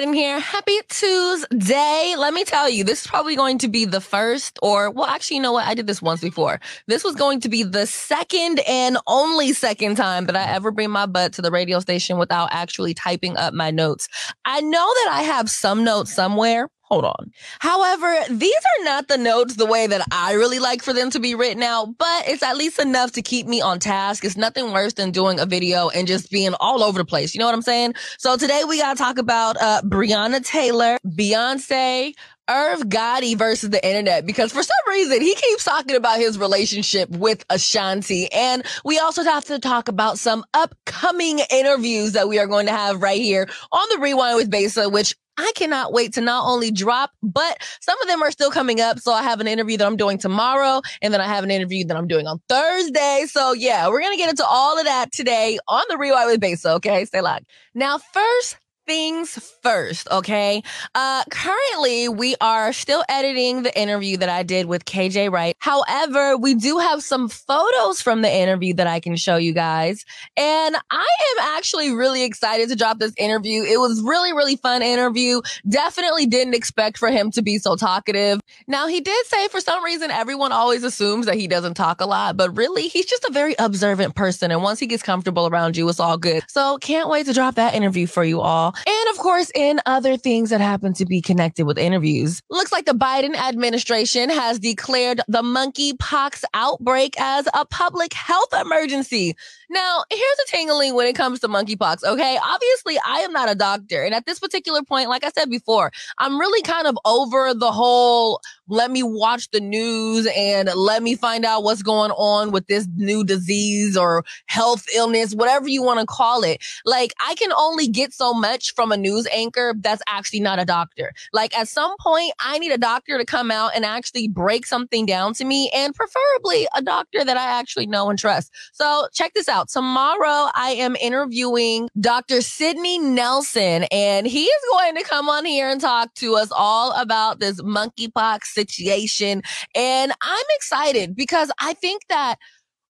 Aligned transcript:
Besa 0.00 0.12
here. 0.12 0.38
Happy 0.40 0.78
Tuesday. 0.88 2.14
Let 2.18 2.34
me 2.34 2.44
tell 2.44 2.68
you, 2.68 2.84
this 2.84 3.02
is 3.02 3.06
probably 3.06 3.34
going 3.34 3.58
to 3.58 3.68
be 3.68 3.86
the 3.86 4.00
first, 4.00 4.58
or, 4.60 4.90
well, 4.90 5.06
actually, 5.06 5.36
you 5.36 5.42
know 5.42 5.52
what? 5.52 5.66
I 5.66 5.74
did 5.74 5.86
this 5.86 6.02
once 6.02 6.20
before. 6.20 6.60
This 6.86 7.02
was 7.02 7.14
going 7.14 7.40
to 7.40 7.48
be 7.48 7.62
the 7.62 7.86
second 7.86 8.60
and 8.68 8.98
only 9.06 9.52
second 9.52 9.96
time 9.96 10.26
that 10.26 10.36
I 10.36 10.52
ever 10.52 10.70
bring 10.70 10.90
my 10.90 11.06
butt 11.06 11.32
to 11.34 11.42
the 11.42 11.50
radio 11.50 11.80
station 11.80 12.18
without 12.18 12.50
actually 12.52 12.92
typing 12.92 13.36
up 13.36 13.54
my 13.54 13.70
notes. 13.70 14.08
I 14.44 14.60
know 14.60 14.86
that 14.94 15.08
I 15.12 15.22
have 15.22 15.50
some 15.50 15.82
notes 15.82 16.12
somewhere. 16.12 16.68
Hold 16.88 17.04
on. 17.04 17.32
However, 17.58 18.14
these 18.30 18.54
are 18.54 18.84
not 18.84 19.08
the 19.08 19.18
notes 19.18 19.56
the 19.56 19.66
way 19.66 19.88
that 19.88 20.06
I 20.12 20.34
really 20.34 20.60
like 20.60 20.82
for 20.82 20.92
them 20.92 21.10
to 21.10 21.18
be 21.18 21.34
written 21.34 21.64
out, 21.64 21.98
but 21.98 22.28
it's 22.28 22.44
at 22.44 22.56
least 22.56 22.78
enough 22.78 23.10
to 23.12 23.22
keep 23.22 23.48
me 23.48 23.60
on 23.60 23.80
task. 23.80 24.24
It's 24.24 24.36
nothing 24.36 24.72
worse 24.72 24.92
than 24.92 25.10
doing 25.10 25.40
a 25.40 25.46
video 25.46 25.88
and 25.88 26.06
just 26.06 26.30
being 26.30 26.54
all 26.60 26.84
over 26.84 26.98
the 26.98 27.04
place. 27.04 27.34
You 27.34 27.40
know 27.40 27.46
what 27.46 27.56
I'm 27.56 27.62
saying? 27.62 27.94
So 28.18 28.36
today 28.36 28.62
we 28.68 28.78
got 28.78 28.96
to 28.96 29.02
talk 29.02 29.18
about 29.18 29.56
uh, 29.60 29.82
Breonna 29.82 30.44
Taylor, 30.44 30.98
Beyonce, 31.04 32.14
Irv 32.48 32.82
Gotti 32.82 33.36
versus 33.36 33.70
the 33.70 33.84
internet 33.84 34.24
because 34.24 34.52
for 34.52 34.62
some 34.62 34.76
reason 34.88 35.20
he 35.20 35.34
keeps 35.34 35.64
talking 35.64 35.96
about 35.96 36.18
his 36.18 36.38
relationship 36.38 37.10
with 37.10 37.44
Ashanti. 37.50 38.30
And 38.32 38.64
we 38.84 39.00
also 39.00 39.24
have 39.24 39.44
to 39.46 39.58
talk 39.58 39.88
about 39.88 40.18
some 40.20 40.44
upcoming 40.54 41.40
interviews 41.50 42.12
that 42.12 42.28
we 42.28 42.38
are 42.38 42.46
going 42.46 42.66
to 42.66 42.72
have 42.72 43.02
right 43.02 43.20
here 43.20 43.48
on 43.72 43.88
the 43.92 43.98
Rewind 43.98 44.36
with 44.36 44.50
Besa, 44.50 44.88
which 44.88 45.16
I 45.38 45.52
cannot 45.54 45.92
wait 45.92 46.14
to 46.14 46.20
not 46.20 46.46
only 46.46 46.70
drop, 46.70 47.10
but 47.22 47.58
some 47.80 48.00
of 48.00 48.08
them 48.08 48.22
are 48.22 48.30
still 48.30 48.50
coming 48.50 48.80
up. 48.80 48.98
So 48.98 49.12
I 49.12 49.22
have 49.22 49.40
an 49.40 49.46
interview 49.46 49.76
that 49.78 49.86
I'm 49.86 49.96
doing 49.96 50.18
tomorrow, 50.18 50.82
and 51.02 51.12
then 51.12 51.20
I 51.20 51.26
have 51.26 51.44
an 51.44 51.50
interview 51.50 51.84
that 51.86 51.96
I'm 51.96 52.08
doing 52.08 52.26
on 52.26 52.40
Thursday. 52.48 53.24
So 53.28 53.52
yeah, 53.52 53.88
we're 53.88 54.00
gonna 54.00 54.16
get 54.16 54.30
into 54.30 54.46
all 54.46 54.78
of 54.78 54.84
that 54.84 55.12
today 55.12 55.58
on 55.68 55.82
the 55.88 55.98
Rewind 55.98 56.30
with 56.30 56.40
Besa. 56.40 56.72
Okay, 56.74 57.04
stay 57.04 57.20
locked. 57.20 57.46
Now, 57.74 57.98
first 57.98 58.56
things 58.86 59.38
first, 59.62 60.08
okay? 60.10 60.62
Uh, 60.94 61.24
currently, 61.30 62.08
we 62.08 62.36
are 62.40 62.72
still 62.72 63.04
editing 63.08 63.62
the 63.62 63.78
interview 63.78 64.16
that 64.18 64.28
I 64.28 64.42
did 64.42 64.66
with 64.66 64.84
KJ 64.84 65.30
Wright. 65.30 65.54
However, 65.58 66.36
we 66.36 66.54
do 66.54 66.78
have 66.78 67.02
some 67.02 67.28
photos 67.28 68.00
from 68.00 68.22
the 68.22 68.32
interview 68.32 68.74
that 68.74 68.86
I 68.86 69.00
can 69.00 69.16
show 69.16 69.36
you 69.36 69.52
guys. 69.52 70.04
And 70.36 70.76
I 70.90 71.06
am 71.32 71.56
actually 71.56 71.92
really 71.92 72.22
excited 72.22 72.68
to 72.68 72.76
drop 72.76 72.98
this 72.98 73.12
interview. 73.16 73.64
It 73.64 73.78
was 73.78 74.00
really, 74.02 74.32
really 74.32 74.56
fun 74.56 74.82
interview. 74.82 75.40
Definitely 75.68 76.26
didn't 76.26 76.54
expect 76.54 76.98
for 76.98 77.08
him 77.08 77.30
to 77.32 77.42
be 77.42 77.58
so 77.58 77.76
talkative. 77.76 78.40
Now, 78.68 78.86
he 78.86 79.00
did 79.00 79.26
say 79.26 79.48
for 79.48 79.60
some 79.60 79.82
reason, 79.84 80.10
everyone 80.10 80.52
always 80.52 80.84
assumes 80.84 81.26
that 81.26 81.34
he 81.34 81.48
doesn't 81.48 81.74
talk 81.74 82.00
a 82.00 82.06
lot, 82.06 82.36
but 82.36 82.56
really, 82.56 82.88
he's 82.88 83.06
just 83.06 83.24
a 83.24 83.32
very 83.32 83.56
observant 83.58 84.14
person. 84.14 84.50
And 84.52 84.62
once 84.62 84.78
he 84.78 84.86
gets 84.86 85.02
comfortable 85.02 85.48
around 85.48 85.76
you, 85.76 85.88
it's 85.88 85.98
all 85.98 86.18
good. 86.18 86.44
So 86.48 86.78
can't 86.78 87.08
wait 87.08 87.26
to 87.26 87.32
drop 87.32 87.56
that 87.56 87.74
interview 87.74 88.06
for 88.06 88.22
you 88.24 88.40
all. 88.40 88.75
And 88.86 89.10
of 89.10 89.18
course, 89.18 89.50
in 89.54 89.80
other 89.86 90.16
things 90.16 90.50
that 90.50 90.60
happen 90.60 90.92
to 90.94 91.06
be 91.06 91.20
connected 91.20 91.66
with 91.66 91.78
interviews, 91.78 92.42
looks 92.50 92.72
like 92.72 92.84
the 92.84 92.92
Biden 92.92 93.34
administration 93.36 94.30
has 94.30 94.58
declared 94.58 95.20
the 95.28 95.42
monkeypox 95.42 96.44
outbreak 96.54 97.14
as 97.18 97.48
a 97.54 97.64
public 97.64 98.12
health 98.12 98.52
emergency. 98.60 99.36
Now, 99.70 100.04
here's 100.10 100.38
a 100.46 100.50
tingling 100.50 100.94
when 100.94 101.06
it 101.06 101.14
comes 101.14 101.40
to 101.40 101.48
monkeypox, 101.48 102.04
okay? 102.04 102.38
Obviously, 102.44 102.98
I 103.06 103.20
am 103.20 103.32
not 103.32 103.50
a 103.50 103.54
doctor. 103.54 104.02
And 104.04 104.14
at 104.14 104.26
this 104.26 104.38
particular 104.38 104.82
point, 104.82 105.08
like 105.08 105.24
I 105.24 105.30
said 105.30 105.50
before, 105.50 105.92
I'm 106.18 106.38
really 106.38 106.62
kind 106.62 106.86
of 106.86 106.98
over 107.04 107.54
the 107.54 107.72
whole 107.72 108.40
let 108.68 108.90
me 108.90 109.02
watch 109.02 109.50
the 109.50 109.60
news 109.60 110.26
and 110.36 110.68
let 110.74 111.02
me 111.02 111.14
find 111.14 111.44
out 111.44 111.62
what's 111.62 111.82
going 111.82 112.10
on 112.12 112.50
with 112.50 112.66
this 112.66 112.88
new 112.96 113.24
disease 113.24 113.96
or 113.96 114.24
health 114.46 114.86
illness, 114.94 115.34
whatever 115.34 115.68
you 115.68 115.82
want 115.82 116.00
to 116.00 116.06
call 116.06 116.42
it. 116.42 116.62
Like, 116.84 117.14
I 117.24 117.34
can 117.36 117.52
only 117.52 117.88
get 117.88 118.12
so 118.12 118.34
much 118.34 118.74
from 118.74 118.92
a 118.92 118.96
news 118.96 119.26
anchor 119.32 119.74
that's 119.78 120.02
actually 120.08 120.40
not 120.40 120.58
a 120.58 120.64
doctor. 120.64 121.12
Like, 121.32 121.56
at 121.56 121.68
some 121.68 121.94
point, 122.00 122.32
I 122.40 122.58
need 122.58 122.72
a 122.72 122.78
doctor 122.78 123.18
to 123.18 123.24
come 123.24 123.50
out 123.50 123.72
and 123.74 123.84
actually 123.84 124.28
break 124.28 124.66
something 124.66 125.06
down 125.06 125.34
to 125.34 125.44
me, 125.44 125.70
and 125.74 125.94
preferably 125.94 126.66
a 126.74 126.82
doctor 126.82 127.24
that 127.24 127.36
I 127.36 127.58
actually 127.58 127.86
know 127.86 128.10
and 128.10 128.18
trust. 128.18 128.52
So, 128.72 129.08
check 129.12 129.34
this 129.34 129.48
out. 129.48 129.68
Tomorrow, 129.68 130.50
I 130.54 130.74
am 130.78 130.96
interviewing 130.96 131.88
Dr. 132.00 132.40
Sydney 132.42 132.98
Nelson, 132.98 133.84
and 133.92 134.26
he 134.26 134.44
is 134.44 134.62
going 134.70 134.96
to 134.96 135.04
come 135.04 135.28
on 135.28 135.44
here 135.44 135.68
and 135.68 135.80
talk 135.80 136.12
to 136.14 136.34
us 136.36 136.50
all 136.50 136.92
about 136.92 137.38
this 137.38 137.60
monkeypox 137.62 138.55
situation. 138.56 139.42
And 139.74 140.12
I'm 140.22 140.48
excited 140.56 141.14
because 141.14 141.50
I 141.60 141.74
think 141.74 142.02
that 142.08 142.36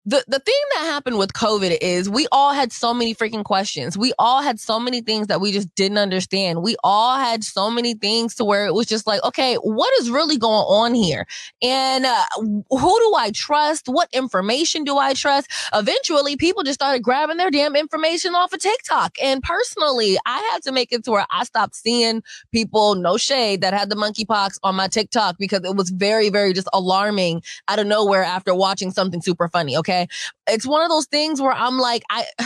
the, 0.06 0.22
the 0.28 0.40
thing 0.40 0.62
that 0.72 0.82
happened 0.82 1.18
with 1.18 1.32
COVID 1.32 1.78
is 1.82 2.10
we 2.10 2.28
all 2.32 2.52
had 2.54 2.74
so 2.74 2.94
many 2.94 3.16
freaking 3.16 3.46
questions. 3.46 3.98
We 3.98 4.12
all 4.20 4.42
had 4.42 4.60
so 4.60 4.78
many 4.78 5.00
things 5.00 5.28
that 5.28 5.40
we 5.40 5.54
just 5.54 5.74
didn't 5.76 5.98
understand. 5.98 6.62
We 6.62 6.76
all 6.84 7.18
had 7.18 7.42
so 7.44 7.70
many 7.72 7.94
things 7.94 8.36
to 8.36 8.44
where 8.44 8.66
it 8.66 8.74
was 8.74 8.88
just 8.88 9.08
like, 9.08 9.24
okay, 9.24 9.56
what 9.56 9.94
is 10.02 10.10
really 10.10 10.38
going 10.38 10.66
on 10.68 10.94
here? 10.94 11.26
And 11.62 12.06
uh, 12.06 12.24
who 12.36 13.00
do 13.00 13.14
I 13.18 13.32
trust? 13.34 13.88
What 13.88 14.10
information 14.12 14.84
do 14.84 14.98
I 14.98 15.14
trust? 15.14 15.50
Eventually, 15.74 16.36
people 16.36 16.64
just 16.64 16.80
started 16.80 17.02
grabbing 17.02 17.38
their 17.38 17.52
damn 17.52 17.76
information 17.76 18.36
off 18.36 18.52
of 18.52 18.60
TikTok. 18.60 19.16
And 19.24 19.42
personally, 19.42 20.18
I 20.26 20.50
had 20.52 20.64
to 20.64 20.74
make 20.74 20.92
it 20.92 21.06
to 21.06 21.12
where 21.12 21.26
I 21.32 21.46
stopped 21.46 21.78
seeing 21.78 22.24
people, 22.52 22.96
no 22.96 23.16
shade, 23.16 23.62
that 23.62 23.74
had 23.74 23.90
the 23.90 23.96
monkeypox 23.96 24.60
on 24.64 24.76
my 24.76 24.90
TikTok 24.90 25.38
because 25.40 25.64
it 25.64 25.78
was 25.78 25.92
very, 25.92 26.30
very 26.30 26.52
just 26.52 26.68
alarming 26.74 27.42
out 27.70 27.80
of 27.80 27.88
nowhere 27.88 28.24
after 28.24 28.54
watching 28.54 28.92
something 28.92 29.22
super 29.22 29.48
funny. 29.48 29.78
Okay. 29.78 29.93
Okay. 29.94 30.08
It's 30.48 30.68
one 30.68 30.82
of 30.82 30.90
those 30.90 31.06
things 31.08 31.42
where 31.42 31.52
I'm 31.52 31.78
like, 31.78 32.04
I, 32.10 32.26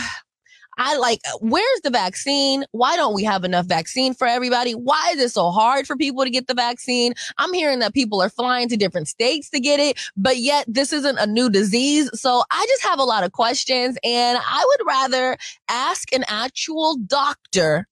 I 0.80 0.96
like, 0.96 1.18
where's 1.40 1.80
the 1.82 1.90
vaccine? 1.90 2.64
Why 2.70 2.94
don't 2.94 3.12
we 3.12 3.24
have 3.24 3.42
enough 3.42 3.66
vaccine 3.66 4.14
for 4.14 4.28
everybody? 4.28 4.72
Why 4.72 5.10
is 5.12 5.20
it 5.20 5.30
so 5.30 5.50
hard 5.50 5.88
for 5.88 5.96
people 5.96 6.22
to 6.22 6.30
get 6.30 6.46
the 6.46 6.54
vaccine? 6.54 7.14
I'm 7.36 7.52
hearing 7.52 7.80
that 7.80 7.94
people 7.94 8.22
are 8.22 8.30
flying 8.30 8.68
to 8.68 8.76
different 8.76 9.08
states 9.08 9.50
to 9.50 9.58
get 9.58 9.80
it, 9.80 9.98
but 10.16 10.36
yet 10.36 10.66
this 10.68 10.92
isn't 10.92 11.18
a 11.18 11.26
new 11.26 11.50
disease. 11.50 12.08
So 12.14 12.44
I 12.52 12.64
just 12.68 12.84
have 12.84 13.00
a 13.00 13.04
lot 13.04 13.24
of 13.24 13.32
questions 13.32 13.98
and 14.04 14.38
I 14.40 14.64
would 14.64 14.86
rather 14.86 15.36
ask 15.68 16.12
an 16.12 16.24
actual 16.28 16.96
doctor 16.96 17.88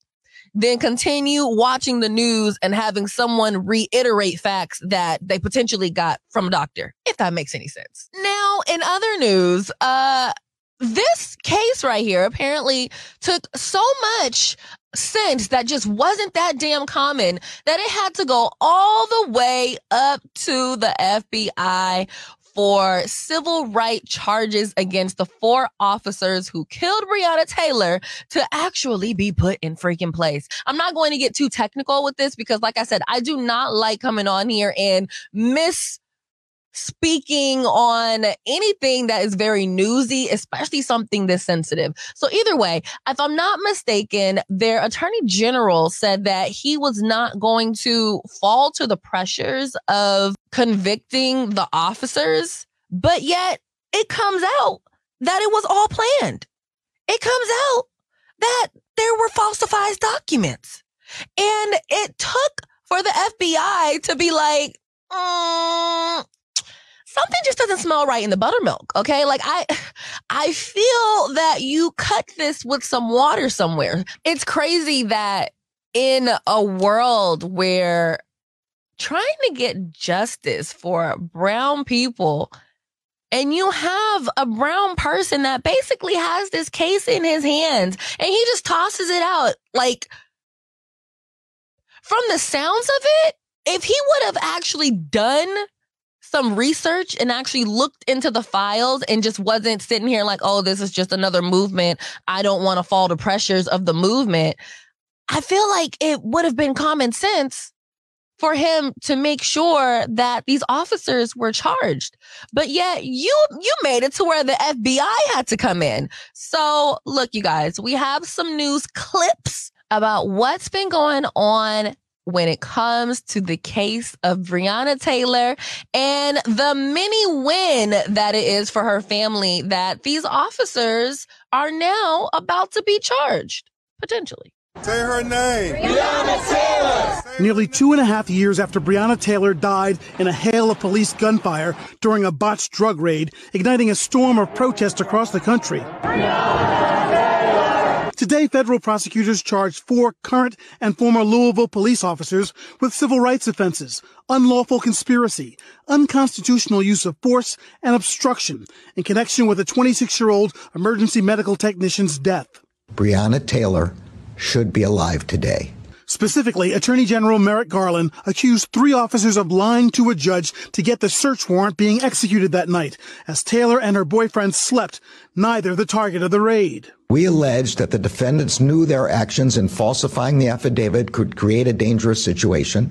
than 0.57 0.79
continue 0.79 1.45
watching 1.45 1.99
the 1.99 2.09
news 2.09 2.57
and 2.63 2.73
having 2.73 3.05
someone 3.05 3.63
reiterate 3.65 4.39
facts 4.39 4.81
that 4.87 5.19
they 5.21 5.37
potentially 5.37 5.91
got 5.91 6.19
from 6.31 6.47
a 6.47 6.49
doctor, 6.49 6.95
if 7.05 7.17
that 7.17 7.31
makes 7.31 7.53
any 7.53 7.67
sense. 7.67 8.09
Now, 8.15 8.59
in 8.67 8.81
other 8.81 9.17
news, 9.19 9.71
uh, 9.81 10.33
this 10.79 11.35
case 11.43 11.83
right 11.83 12.03
here 12.03 12.23
apparently 12.23 12.89
took 13.21 13.47
so 13.55 13.83
much 14.17 14.57
sense 14.95 15.49
that 15.49 15.67
just 15.67 15.85
wasn't 15.85 16.33
that 16.33 16.57
damn 16.57 16.87
common 16.87 17.39
that 17.65 17.79
it 17.79 17.89
had 17.91 18.15
to 18.15 18.25
go 18.25 18.49
all 18.59 19.05
the 19.07 19.31
way 19.31 19.77
up 19.91 20.21
to 20.33 20.75
the 20.77 20.93
FBI 20.99 22.07
for 22.57 23.03
civil 23.05 23.67
right 23.67 24.03
charges 24.07 24.73
against 24.77 25.17
the 25.17 25.27
four 25.27 25.69
officers 25.79 26.49
who 26.49 26.65
killed 26.65 27.03
Breonna 27.03 27.45
Taylor 27.45 27.99
to 28.31 28.43
actually 28.51 29.13
be 29.13 29.31
put 29.31 29.59
in 29.61 29.75
freaking 29.75 30.11
place. 30.11 30.47
I'm 30.65 30.75
not 30.75 30.95
going 30.95 31.11
to 31.11 31.19
get 31.19 31.35
too 31.35 31.49
technical 31.49 32.03
with 32.03 32.17
this 32.17 32.35
because, 32.35 32.63
like 32.63 32.79
I 32.79 32.83
said, 32.83 33.03
I 33.07 33.19
do 33.19 33.37
not 33.37 33.75
like 33.75 33.99
coming 33.99 34.27
on 34.27 34.49
here 34.49 34.73
and 34.75 35.07
miss 35.31 35.99
speaking 36.77 37.65
on 37.65 38.25
anything 38.45 39.07
that 39.07 39.23
is 39.23 39.35
very 39.35 39.65
newsy, 39.65 40.29
especially 40.29 40.81
something 40.81 41.27
this 41.27 41.43
sensitive. 41.43 41.93
So 42.15 42.29
either 42.31 42.55
way, 42.55 42.81
if 43.07 43.19
I'm 43.19 43.35
not 43.35 43.59
mistaken, 43.63 44.39
their 44.49 44.83
attorney 44.83 45.21
general 45.25 45.89
said 45.89 46.25
that 46.25 46.49
he 46.49 46.77
was 46.77 47.01
not 47.01 47.39
going 47.39 47.73
to 47.81 48.21
fall 48.39 48.71
to 48.71 48.87
the 48.87 48.97
pressures 48.97 49.75
of 49.87 50.35
convicting 50.51 51.51
the 51.51 51.67
officers, 51.73 52.65
but 52.91 53.21
yet 53.21 53.59
it 53.93 54.09
comes 54.09 54.43
out 54.61 54.81
that 55.21 55.41
it 55.41 55.51
was 55.51 55.65
all 55.65 55.87
planned. 55.87 56.45
It 57.07 57.21
comes 57.21 57.49
out 57.71 57.83
that 58.39 58.67
there 58.97 59.13
were 59.17 59.29
falsified 59.29 59.97
documents. 59.99 60.83
And 61.37 61.75
it 61.89 62.17
took 62.17 62.61
for 62.85 63.01
the 63.01 63.09
FBI 63.09 64.01
to 64.03 64.15
be 64.15 64.31
like, 64.31 64.77
mm, 65.11 66.25
something 67.07 67.39
just 67.45 67.57
doesn't 67.57 67.77
smell 67.79 68.05
right 68.05 68.23
in 68.23 68.29
the 68.29 68.37
buttermilk. 68.37 68.91
Okay. 68.95 69.25
Like 69.25 69.41
I, 69.43 69.65
I 70.29 70.51
feel 70.51 71.33
that 71.35 71.59
you 71.61 71.91
cut 71.97 72.29
this 72.37 72.65
with 72.65 72.83
some 72.83 73.09
water 73.09 73.49
somewhere. 73.49 74.03
It's 74.23 74.43
crazy 74.43 75.03
that 75.03 75.53
in 75.93 76.29
a 76.45 76.63
world 76.63 77.43
where 77.43 78.19
trying 78.99 79.23
to 79.47 79.53
get 79.53 79.91
justice 79.91 80.73
for 80.73 81.17
brown 81.17 81.85
people 81.85 82.51
and 83.31 83.53
you 83.53 83.69
have 83.69 84.29
a 84.37 84.45
brown 84.45 84.95
person 84.95 85.43
that 85.43 85.63
basically 85.63 86.15
has 86.15 86.49
this 86.49 86.69
case 86.69 87.07
in 87.07 87.23
his 87.23 87.43
hands 87.43 87.97
and 88.19 88.27
he 88.27 88.45
just 88.45 88.65
tosses 88.65 89.09
it 89.09 89.21
out 89.21 89.53
like 89.73 90.07
from 92.01 92.21
the 92.29 92.39
sounds 92.39 92.89
of 92.89 93.05
it 93.25 93.35
if 93.67 93.83
he 93.83 93.95
would 94.07 94.23
have 94.25 94.37
actually 94.41 94.91
done 94.91 95.67
some 96.27 96.55
research 96.55 97.15
and 97.19 97.31
actually 97.31 97.63
looked 97.63 98.03
into 98.07 98.29
the 98.29 98.43
files 98.43 99.03
and 99.03 99.23
just 99.23 99.39
wasn't 99.39 99.81
sitting 99.81 100.07
here 100.07 100.23
like 100.23 100.39
oh 100.43 100.61
this 100.61 100.81
is 100.81 100.91
just 100.91 101.11
another 101.11 101.41
movement 101.41 101.99
i 102.27 102.41
don't 102.41 102.63
want 102.63 102.77
to 102.77 102.83
fall 102.83 103.07
to 103.07 103.15
pressures 103.15 103.67
of 103.67 103.85
the 103.85 103.93
movement 103.93 104.55
i 105.29 105.41
feel 105.41 105.67
like 105.69 105.97
it 105.99 106.21
would 106.23 106.45
have 106.45 106.55
been 106.55 106.73
common 106.73 107.11
sense 107.11 107.71
for 108.37 108.53
him 108.53 108.93
to 109.01 109.15
make 109.15 109.41
sure 109.41 110.05
that 110.07 110.45
these 110.45 110.63
officers 110.69 111.35
were 111.35 111.51
charged. 111.51 112.15
But 112.53 112.69
yet 112.69 113.03
you 113.03 113.35
you 113.59 113.73
made 113.83 114.03
it 114.03 114.13
to 114.15 114.23
where 114.23 114.43
the 114.43 114.53
FBI 114.53 115.33
had 115.33 115.47
to 115.47 115.57
come 115.57 115.81
in. 115.81 116.09
So, 116.33 116.99
look 117.05 117.31
you 117.33 117.41
guys, 117.41 117.79
we 117.79 117.93
have 117.93 118.25
some 118.25 118.55
news 118.55 118.85
clips 118.87 119.71
about 119.89 120.29
what's 120.29 120.69
been 120.69 120.89
going 120.89 121.25
on 121.35 121.95
when 122.27 122.49
it 122.49 122.59
comes 122.59 123.21
to 123.21 123.39
the 123.39 123.55
case 123.55 124.17
of 124.21 124.39
Breonna 124.39 124.99
Taylor 124.99 125.55
and 125.93 126.37
the 126.43 126.75
mini 126.75 127.25
win 127.41 127.91
that 128.13 128.35
it 128.35 128.43
is 128.43 128.69
for 128.69 128.83
her 128.83 128.99
family 128.99 129.61
that 129.61 130.03
these 130.03 130.25
officers 130.25 131.25
are 131.53 131.71
now 131.71 132.29
about 132.33 132.73
to 132.73 132.83
be 132.83 132.99
charged 132.99 133.69
potentially. 134.01 134.53
Say 134.81 134.99
her 134.99 135.23
name. 135.23 135.75
Breonna 135.75 136.49
Taylor. 136.49 137.37
Nearly 137.39 137.65
two 137.65 137.93
and 137.93 138.01
a 138.01 138.05
half 138.05 138.29
years 138.29 138.59
after 138.59 138.81
Breonna 138.81 139.19
Taylor 139.19 139.53
died 139.53 139.97
in 140.19 140.27
a 140.27 140.33
hail 140.33 140.69
of 140.69 140.79
police 140.81 141.13
gunfire 141.13 141.77
during 142.01 142.25
a 142.25 142.31
botched 142.31 142.73
drug 142.73 142.99
raid, 142.99 143.31
igniting 143.53 143.89
a 143.89 143.95
storm 143.95 144.37
of 144.37 144.53
protest 144.53 144.99
across 144.99 145.31
the 145.31 145.39
country. 145.39 145.79
Today, 148.17 148.47
federal 148.47 148.79
prosecutors 148.79 149.43
charged 149.43 149.83
four 149.85 150.15
current 150.23 150.55
and 150.81 150.97
former 150.97 151.23
Louisville 151.23 151.67
police 151.67 152.03
officers 152.03 152.51
with 152.81 152.91
civil 152.91 153.19
rights 153.19 153.47
offenses, 153.47 154.01
unlawful 154.27 154.79
conspiracy, 154.79 155.55
unconstitutional 155.87 156.81
use 156.81 157.05
of 157.05 157.15
force, 157.21 157.57
and 157.83 157.93
obstruction 157.93 158.65
in 158.95 159.03
connection 159.03 159.45
with 159.45 159.59
a 159.59 159.65
26 159.65 160.19
year 160.19 160.31
old 160.31 160.51
emergency 160.73 161.21
medical 161.21 161.55
technician's 161.55 162.17
death. 162.17 162.47
Breonna 162.95 163.45
Taylor 163.45 163.93
should 164.35 164.73
be 164.73 164.81
alive 164.81 165.27
today. 165.27 165.73
Specifically, 166.09 166.71
Attorney 166.71 167.03
General 167.03 167.37
Merrick 167.37 167.67
Garland 167.67 168.13
accused 168.25 168.69
three 168.71 168.93
officers 168.93 169.35
of 169.35 169.51
lying 169.51 169.89
to 169.91 170.09
a 170.09 170.15
judge 170.15 170.53
to 170.71 170.81
get 170.81 171.01
the 171.01 171.09
search 171.09 171.49
warrant 171.49 171.75
being 171.75 172.01
executed 172.01 172.53
that 172.53 172.69
night, 172.69 172.97
as 173.27 173.43
Taylor 173.43 173.77
and 173.79 173.97
her 173.97 174.05
boyfriend 174.05 174.55
slept, 174.55 175.01
neither 175.35 175.75
the 175.75 175.85
target 175.85 176.23
of 176.23 176.31
the 176.31 176.39
raid. 176.39 176.93
We 177.09 177.25
allege 177.25 177.75
that 177.75 177.91
the 177.91 177.99
defendants 177.99 178.61
knew 178.61 178.85
their 178.85 179.09
actions 179.09 179.57
in 179.57 179.67
falsifying 179.67 180.39
the 180.39 180.47
affidavit 180.47 181.11
could 181.11 181.35
create 181.35 181.67
a 181.67 181.73
dangerous 181.73 182.23
situation, 182.23 182.89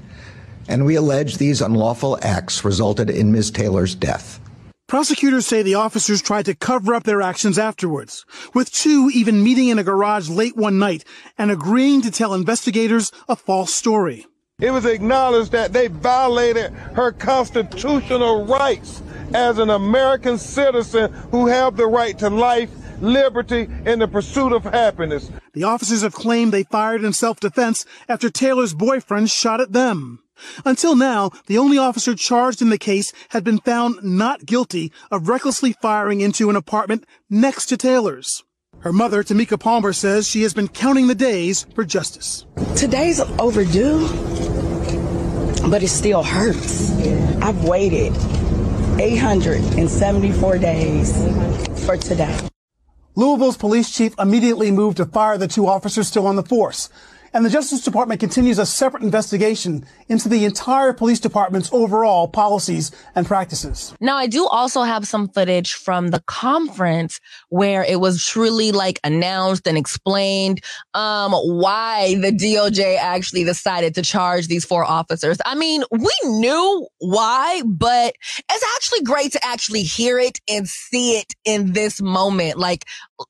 and 0.69 0.85
we 0.85 0.97
allege 0.97 1.39
these 1.39 1.63
unlawful 1.63 2.19
acts 2.21 2.67
resulted 2.67 3.09
in 3.09 3.33
Ms. 3.33 3.51
Taylor's 3.51 3.95
death. 3.95 4.41
Prosecutors 4.88 5.47
say 5.47 5.62
the 5.62 5.75
officers 5.75 6.23
tried 6.23 6.44
to 6.44 6.55
cover 6.55 6.94
up 6.94 7.03
their 7.03 7.21
actions 7.21 7.59
afterwards, 7.59 8.25
with 8.55 8.71
two 8.71 9.11
even 9.12 9.43
meeting 9.43 9.67
in 9.67 9.81
a 9.81 9.83
garage 9.83 10.29
late 10.29 10.56
one 10.56 10.79
night 10.79 11.05
and 11.37 11.50
agreeing 11.50 12.03
to 12.03 12.11
tell 12.12 12.35
investigators 12.35 13.11
a 13.29 13.35
false 13.35 13.75
story. 13.75 14.27
It 14.61 14.71
was 14.71 14.87
acknowledged 14.87 15.50
that 15.50 15.73
they 15.73 15.88
violated 15.88 16.71
her 16.94 17.11
constitutional 17.11 18.47
rights 18.47 19.03
as 19.35 19.59
an 19.59 19.71
American 19.71 20.38
citizen 20.38 21.12
who 21.32 21.49
have 21.49 21.77
the 21.77 21.89
right 21.89 22.17
to 22.21 22.31
life, 22.31 22.71
liberty, 23.00 23.69
and 23.87 24.00
the 24.00 24.06
pursuit 24.06 24.53
of 24.53 24.62
happiness. 24.62 25.32
The 25.53 25.65
officers 25.65 26.03
have 26.03 26.15
claimed 26.15 26.53
they 26.53 26.62
fired 26.62 27.03
in 27.03 27.12
self-defense 27.12 27.87
after 28.09 28.31
Taylor's 28.31 28.73
boyfriend 28.73 29.31
shot 29.31 29.61
at 29.61 29.73
them. 29.73 30.23
Until 30.65 30.97
now, 30.97 31.31
the 31.47 31.59
only 31.59 31.79
officer 31.79 32.15
charged 32.15 32.62
in 32.62 32.69
the 32.69 32.79
case 32.79 33.12
had 33.31 33.44
been 33.44 33.59
found 33.59 34.03
not 34.03 34.47
guilty 34.47 34.93
of 35.11 35.29
recklessly 35.29 35.73
firing 35.73 36.21
into 36.21 36.50
an 36.50 36.56
apartment 36.56 37.05
next 37.29 37.67
to 37.67 37.77
Taylor's. 37.77 38.44
Her 38.81 38.93
mother, 38.93 39.23
Tamika 39.23 39.59
Palmer, 39.59 39.93
says 39.93 40.29
she 40.29 40.43
has 40.43 40.55
been 40.55 40.69
counting 40.69 41.06
the 41.06 41.15
days 41.15 41.67
for 41.75 41.85
justice. 41.85 42.47
Today's 42.77 43.21
overdue, 43.38 44.06
but 45.69 45.83
it 45.83 45.88
still 45.88 46.23
hurts. 46.23 46.93
I've 47.43 47.65
waited 47.65 48.12
874 49.00 50.59
days 50.59 51.12
for 51.85 51.97
today. 51.97 52.39
Louisville's 53.15 53.56
police 53.56 53.91
chief 53.91 54.15
immediately 54.19 54.71
moved 54.71 54.99
to 54.99 55.06
fire 55.06 55.39
the 55.39 55.49
two 55.49 55.67
officers 55.67 56.06
still 56.09 56.27
on 56.27 56.37
the 56.37 56.43
force. 56.43 56.91
And 57.37 57.44
the 57.44 57.50
Justice 57.50 57.83
Department 57.83 58.19
continues 58.19 58.59
a 58.59 58.65
separate 58.65 59.03
investigation 59.03 59.85
into 60.09 60.27
the 60.27 60.47
entire 60.47 60.94
police 60.94 61.21
department's 61.21 61.71
overall 61.71 62.29
policies 62.29 62.91
and 63.15 63.27
practices. 63.27 63.94
Now, 64.00 64.17
I 64.17 64.27
do 64.27 64.47
also 64.47 64.85
have 64.85 65.06
some 65.06 65.29
footage 65.29 65.75
from 65.75 66.09
the 66.09 66.21
conference 66.27 67.21
where 67.50 67.85
it 67.85 68.00
was 68.00 68.25
truly 68.25 68.73
like 68.73 68.99
announced 69.05 69.67
and 69.69 69.77
explained 69.77 70.65
um, 70.94 71.33
why 71.33 72.15
the 72.15 72.33
DOJ 72.33 72.97
actually 72.97 73.44
decided 73.44 73.94
to 73.97 74.03
charge 74.03 74.49
these 74.49 74.65
four 74.65 74.82
officers. 74.82 75.37
I 75.44 75.56
mean, 75.56 75.85
we 75.91 76.15
knew 76.25 76.89
why, 77.00 77.61
but 77.67 78.15
it's 78.50 78.65
actually 78.77 79.03
great 79.03 79.32
to 79.32 79.44
actually 79.44 79.82
hear 79.82 80.19
it 80.19 80.39
and 80.49 80.67
see 80.67 81.19
it 81.19 81.35
in 81.44 81.75
this 81.75 82.00
moment. 82.00 82.56
Like, 82.56 82.87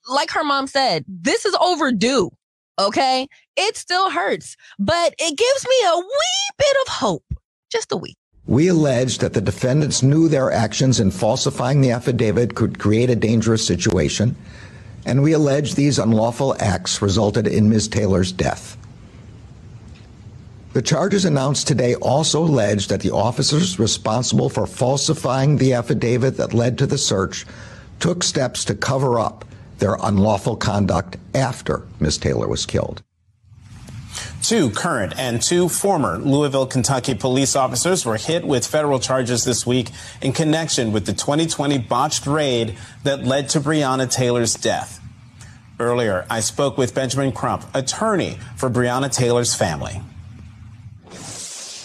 like 0.09 0.31
her 0.31 0.45
mom 0.45 0.69
said, 0.69 1.05
this 1.09 1.45
is 1.45 1.57
overdue. 1.61 2.31
Okay. 2.79 3.27
It 3.57 3.77
still 3.77 4.11
hurts, 4.11 4.57
but 4.79 5.15
it 5.19 5.37
gives 5.37 5.67
me 5.67 5.77
a 5.87 5.97
wee 5.97 6.51
bit 6.59 6.77
of 6.87 6.93
hope. 6.93 7.25
Just 7.71 7.93
a 7.93 7.97
wee. 7.97 8.15
We 8.47 8.69
allege 8.69 9.19
that 9.19 9.33
the 9.33 9.41
defendants 9.41 10.03
knew 10.03 10.29
their 10.29 10.53
actions 10.53 11.01
in 11.01 11.11
falsifying 11.11 11.81
the 11.81 11.91
affidavit 11.91 12.55
could 12.55 12.79
create 12.79 13.11
a 13.11 13.17
dangerous 13.17 13.67
situation, 13.67 14.37
and 15.05 15.23
we 15.23 15.33
allege 15.33 15.75
these 15.75 15.99
unlawful 15.99 16.55
acts 16.61 17.03
resulted 17.03 17.49
in 17.49 17.69
Ms. 17.69 17.89
Taylor's 17.89 18.31
death. 18.31 18.77
The 20.75 20.83
charges 20.83 21.25
announced 21.25 21.67
today 21.67 21.97
also 21.97 22.45
allege 22.45 22.89
that 22.89 23.01
the 23.01 23.11
officers 23.11 23.79
responsible 23.79 24.51
for 24.51 24.67
falsifying 24.67 25.57
the 25.57 25.73
affidavit 25.73 26.37
that 26.37 26.55
led 26.55 26.79
to 26.79 26.87
the 26.87 26.99
search 26.99 27.47
took 27.99 28.23
steps 28.23 28.65
to 28.67 28.75
cover 28.75 29.19
up 29.19 29.45
their 29.79 29.97
unlawful 30.03 30.57
conduct 30.57 31.17
after 31.35 31.87
Ms. 32.01 32.19
Taylor 32.19 32.49
was 32.49 32.67
killed. 32.67 33.03
Two 34.43 34.71
current 34.71 35.13
and 35.19 35.43
two 35.43 35.69
former 35.69 36.19
Louisville, 36.19 36.67
Kentucky 36.67 37.15
police 37.15 37.57
officers 37.57 38.05
were 38.05 38.17
hit 38.17 38.45
with 38.45 38.67
federal 38.67 39.01
charges 39.01 39.45
this 39.45 39.67
week 39.67 39.91
in 40.23 40.33
connection 40.33 40.93
with 40.93 41.05
the 41.05 41.13
2020 41.13 41.79
botched 41.79 42.27
raid 42.27 42.77
that 43.03 43.25
led 43.25 43.49
to 43.51 43.61
Breonna 43.61 44.11
Taylor's 44.11 44.55
death. 44.55 45.01
Earlier, 45.79 46.27
I 46.31 46.41
spoke 46.41 46.79
with 46.79 46.95
Benjamin 46.95 47.33
Crump, 47.33 47.65
attorney 47.75 48.39
for 48.57 48.71
Breonna 48.71 49.13
Taylor's 49.13 49.55
family. 49.55 50.01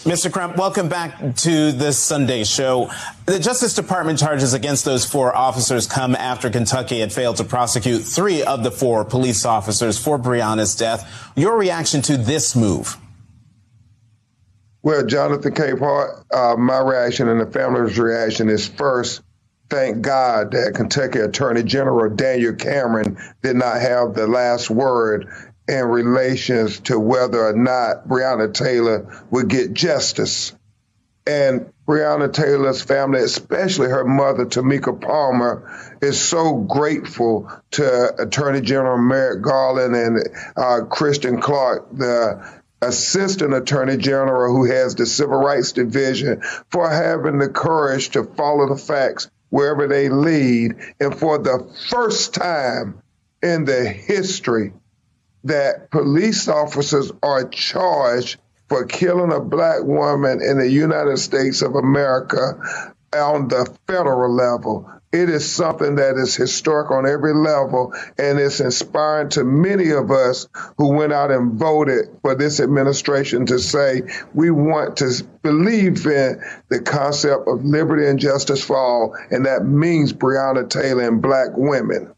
Mr. 0.04 0.32
Crump, 0.32 0.56
welcome 0.56 0.88
back 0.88 1.36
to 1.36 1.70
this 1.70 1.96
Sunday 1.96 2.42
show. 2.42 2.90
The 3.26 3.38
Justice 3.38 3.72
Department 3.72 4.18
charges 4.18 4.52
against 4.52 4.84
those 4.84 5.04
four 5.04 5.32
officers 5.32 5.86
come 5.86 6.16
after 6.16 6.50
Kentucky 6.50 6.98
had 6.98 7.12
failed 7.12 7.36
to 7.36 7.44
prosecute 7.44 8.02
three 8.02 8.42
of 8.42 8.64
the 8.64 8.72
four 8.72 9.04
police 9.04 9.44
officers 9.44 10.02
for 10.02 10.18
Breonna's 10.18 10.74
death. 10.74 11.32
Your 11.36 11.56
reaction 11.56 12.02
to 12.02 12.16
this 12.16 12.56
move? 12.56 12.96
Well, 14.82 15.06
Jonathan 15.06 15.54
Capehart, 15.54 16.24
uh, 16.34 16.56
my 16.56 16.80
reaction 16.80 17.28
and 17.28 17.40
the 17.40 17.46
family's 17.46 17.96
reaction 17.96 18.48
is 18.48 18.66
first, 18.66 19.22
thank 19.70 20.02
God 20.02 20.50
that 20.50 20.72
Kentucky 20.74 21.20
Attorney 21.20 21.62
General 21.62 22.12
Daniel 22.12 22.56
Cameron 22.56 23.18
did 23.40 23.54
not 23.54 23.80
have 23.80 24.14
the 24.14 24.26
last 24.26 24.68
word 24.68 25.28
in 25.68 25.84
relations 25.84 26.80
to 26.80 26.98
whether 26.98 27.46
or 27.46 27.52
not 27.52 28.08
Breonna 28.08 28.52
Taylor 28.52 29.24
would 29.30 29.48
get 29.48 29.72
justice. 29.72 30.52
And 31.26 31.72
Breonna 31.86 32.32
Taylor's 32.32 32.82
family, 32.82 33.20
especially 33.20 33.88
her 33.88 34.04
mother, 34.04 34.44
Tamika 34.46 35.00
Palmer, 35.00 35.96
is 36.00 36.20
so 36.20 36.56
grateful 36.56 37.50
to 37.72 38.22
Attorney 38.22 38.60
General 38.60 38.98
Merrick 38.98 39.42
Garland 39.42 39.94
and 39.94 40.28
uh, 40.56 40.80
Kristen 40.86 41.40
Clarke, 41.40 41.96
the 41.96 42.44
Assistant 42.80 43.54
Attorney 43.54 43.96
General 43.96 44.52
who 44.52 44.64
has 44.64 44.96
the 44.96 45.06
Civil 45.06 45.38
Rights 45.38 45.72
Division, 45.72 46.42
for 46.70 46.90
having 46.90 47.38
the 47.38 47.48
courage 47.48 48.10
to 48.10 48.24
follow 48.24 48.68
the 48.68 48.76
facts 48.76 49.30
wherever 49.50 49.86
they 49.86 50.08
lead. 50.08 50.74
And 50.98 51.16
for 51.16 51.38
the 51.38 51.72
first 51.88 52.34
time 52.34 53.00
in 53.40 53.64
the 53.64 53.84
history 53.84 54.72
that 55.44 55.90
police 55.90 56.48
officers 56.48 57.12
are 57.22 57.48
charged 57.48 58.38
for 58.68 58.86
killing 58.86 59.32
a 59.32 59.40
black 59.40 59.82
woman 59.82 60.40
in 60.40 60.58
the 60.58 60.70
United 60.70 61.18
States 61.18 61.62
of 61.62 61.74
America 61.74 62.94
on 63.12 63.48
the 63.48 63.66
federal 63.86 64.32
level. 64.32 64.90
it 65.12 65.28
is 65.28 65.46
something 65.46 65.96
that 65.96 66.16
is 66.16 66.34
historic 66.34 66.90
on 66.90 67.06
every 67.06 67.34
level, 67.34 67.92
and 68.16 68.38
it's 68.38 68.60
inspiring 68.60 69.28
to 69.28 69.44
many 69.44 69.90
of 69.90 70.10
us 70.10 70.48
who 70.78 70.94
went 70.94 71.12
out 71.12 71.30
and 71.30 71.52
voted 71.58 72.06
for 72.22 72.34
this 72.34 72.60
administration 72.60 73.44
to 73.44 73.58
say 73.58 74.02
we 74.32 74.50
want 74.50 74.96
to 74.96 75.22
believe 75.42 76.06
in 76.06 76.40
the 76.70 76.80
concept 76.80 77.46
of 77.46 77.62
liberty 77.62 78.06
and 78.06 78.18
justice 78.18 78.64
for 78.64 78.76
all, 78.78 79.14
and 79.30 79.44
that 79.44 79.66
means 79.66 80.14
Breonna 80.14 80.66
Taylor 80.66 81.06
and 81.06 81.20
black 81.20 81.50
women. 81.54 82.14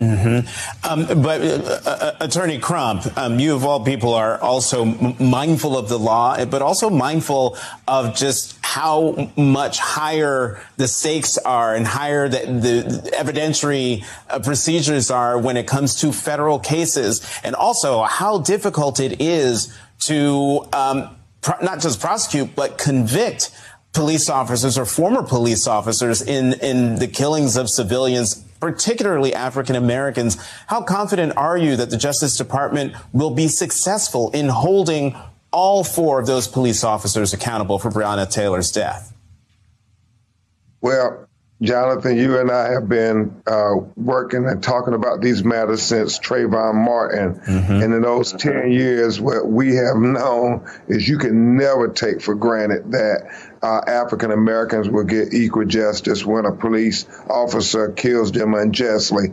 Mm-hmm. 0.00 0.90
Um, 0.90 1.22
but 1.22 1.40
uh, 1.40 1.80
uh, 1.86 2.16
Attorney 2.20 2.58
Crump, 2.58 3.16
um, 3.16 3.38
you 3.38 3.54
of 3.54 3.64
all 3.64 3.84
people 3.84 4.12
are 4.12 4.40
also 4.40 4.84
m- 4.84 5.14
mindful 5.20 5.78
of 5.78 5.88
the 5.88 5.98
law, 5.98 6.44
but 6.44 6.62
also 6.62 6.90
mindful 6.90 7.56
of 7.86 8.14
just 8.14 8.58
how 8.60 9.30
much 9.36 9.78
higher 9.78 10.60
the 10.76 10.88
stakes 10.88 11.38
are 11.38 11.74
and 11.74 11.86
higher 11.86 12.28
the, 12.28 12.38
the 12.38 13.10
evidentiary 13.14 14.04
uh, 14.28 14.40
procedures 14.40 15.10
are 15.10 15.38
when 15.38 15.56
it 15.56 15.66
comes 15.66 16.00
to 16.00 16.12
federal 16.12 16.58
cases, 16.58 17.24
and 17.44 17.54
also 17.54 18.02
how 18.02 18.38
difficult 18.38 18.98
it 18.98 19.20
is 19.20 19.72
to 20.00 20.66
um, 20.72 21.16
not 21.62 21.80
just 21.80 22.00
prosecute 22.00 22.54
but 22.56 22.78
convict 22.78 23.52
police 23.92 24.28
officers 24.28 24.76
or 24.76 24.84
former 24.84 25.22
police 25.22 25.66
officers 25.68 26.20
in, 26.20 26.54
in 26.54 26.96
the 26.96 27.06
killings 27.06 27.56
of 27.56 27.70
civilians, 27.70 28.43
particularly 28.64 29.34
African 29.34 29.76
Americans. 29.76 30.38
How 30.68 30.80
confident 30.80 31.36
are 31.36 31.58
you 31.58 31.76
that 31.76 31.90
the 31.90 31.98
Justice 31.98 32.38
Department 32.38 32.94
will 33.12 33.34
be 33.34 33.46
successful 33.46 34.30
in 34.30 34.48
holding 34.48 35.14
all 35.52 35.84
four 35.84 36.18
of 36.18 36.26
those 36.26 36.48
police 36.48 36.82
officers 36.82 37.34
accountable 37.34 37.78
for 37.78 37.90
Breonna 37.90 38.28
Taylor's 38.30 38.72
death? 38.72 39.12
Well, 40.80 41.28
Jonathan, 41.60 42.16
you 42.16 42.38
and 42.38 42.50
I 42.50 42.72
have 42.72 42.88
been 42.88 43.42
uh, 43.46 43.74
working 43.96 44.46
and 44.46 44.62
talking 44.62 44.94
about 44.94 45.20
these 45.20 45.44
matters 45.44 45.82
since 45.82 46.18
Trayvon 46.18 46.74
Martin. 46.74 47.34
Mm-hmm. 47.34 47.72
And 47.72 47.94
in 47.94 48.00
those 48.00 48.32
10 48.32 48.72
years, 48.72 49.20
what 49.20 49.46
we 49.46 49.76
have 49.76 49.96
known 49.96 50.66
is 50.88 51.06
you 51.06 51.18
can 51.18 51.58
never 51.58 51.88
take 51.88 52.22
for 52.22 52.34
granted 52.34 52.92
that 52.92 53.53
uh, 53.64 53.80
African 53.86 54.30
Americans 54.30 54.90
will 54.90 55.04
get 55.04 55.32
equal 55.32 55.64
justice 55.64 56.24
when 56.24 56.44
a 56.44 56.52
police 56.52 57.06
officer 57.30 57.92
kills 57.92 58.30
them 58.30 58.52
unjustly. 58.52 59.28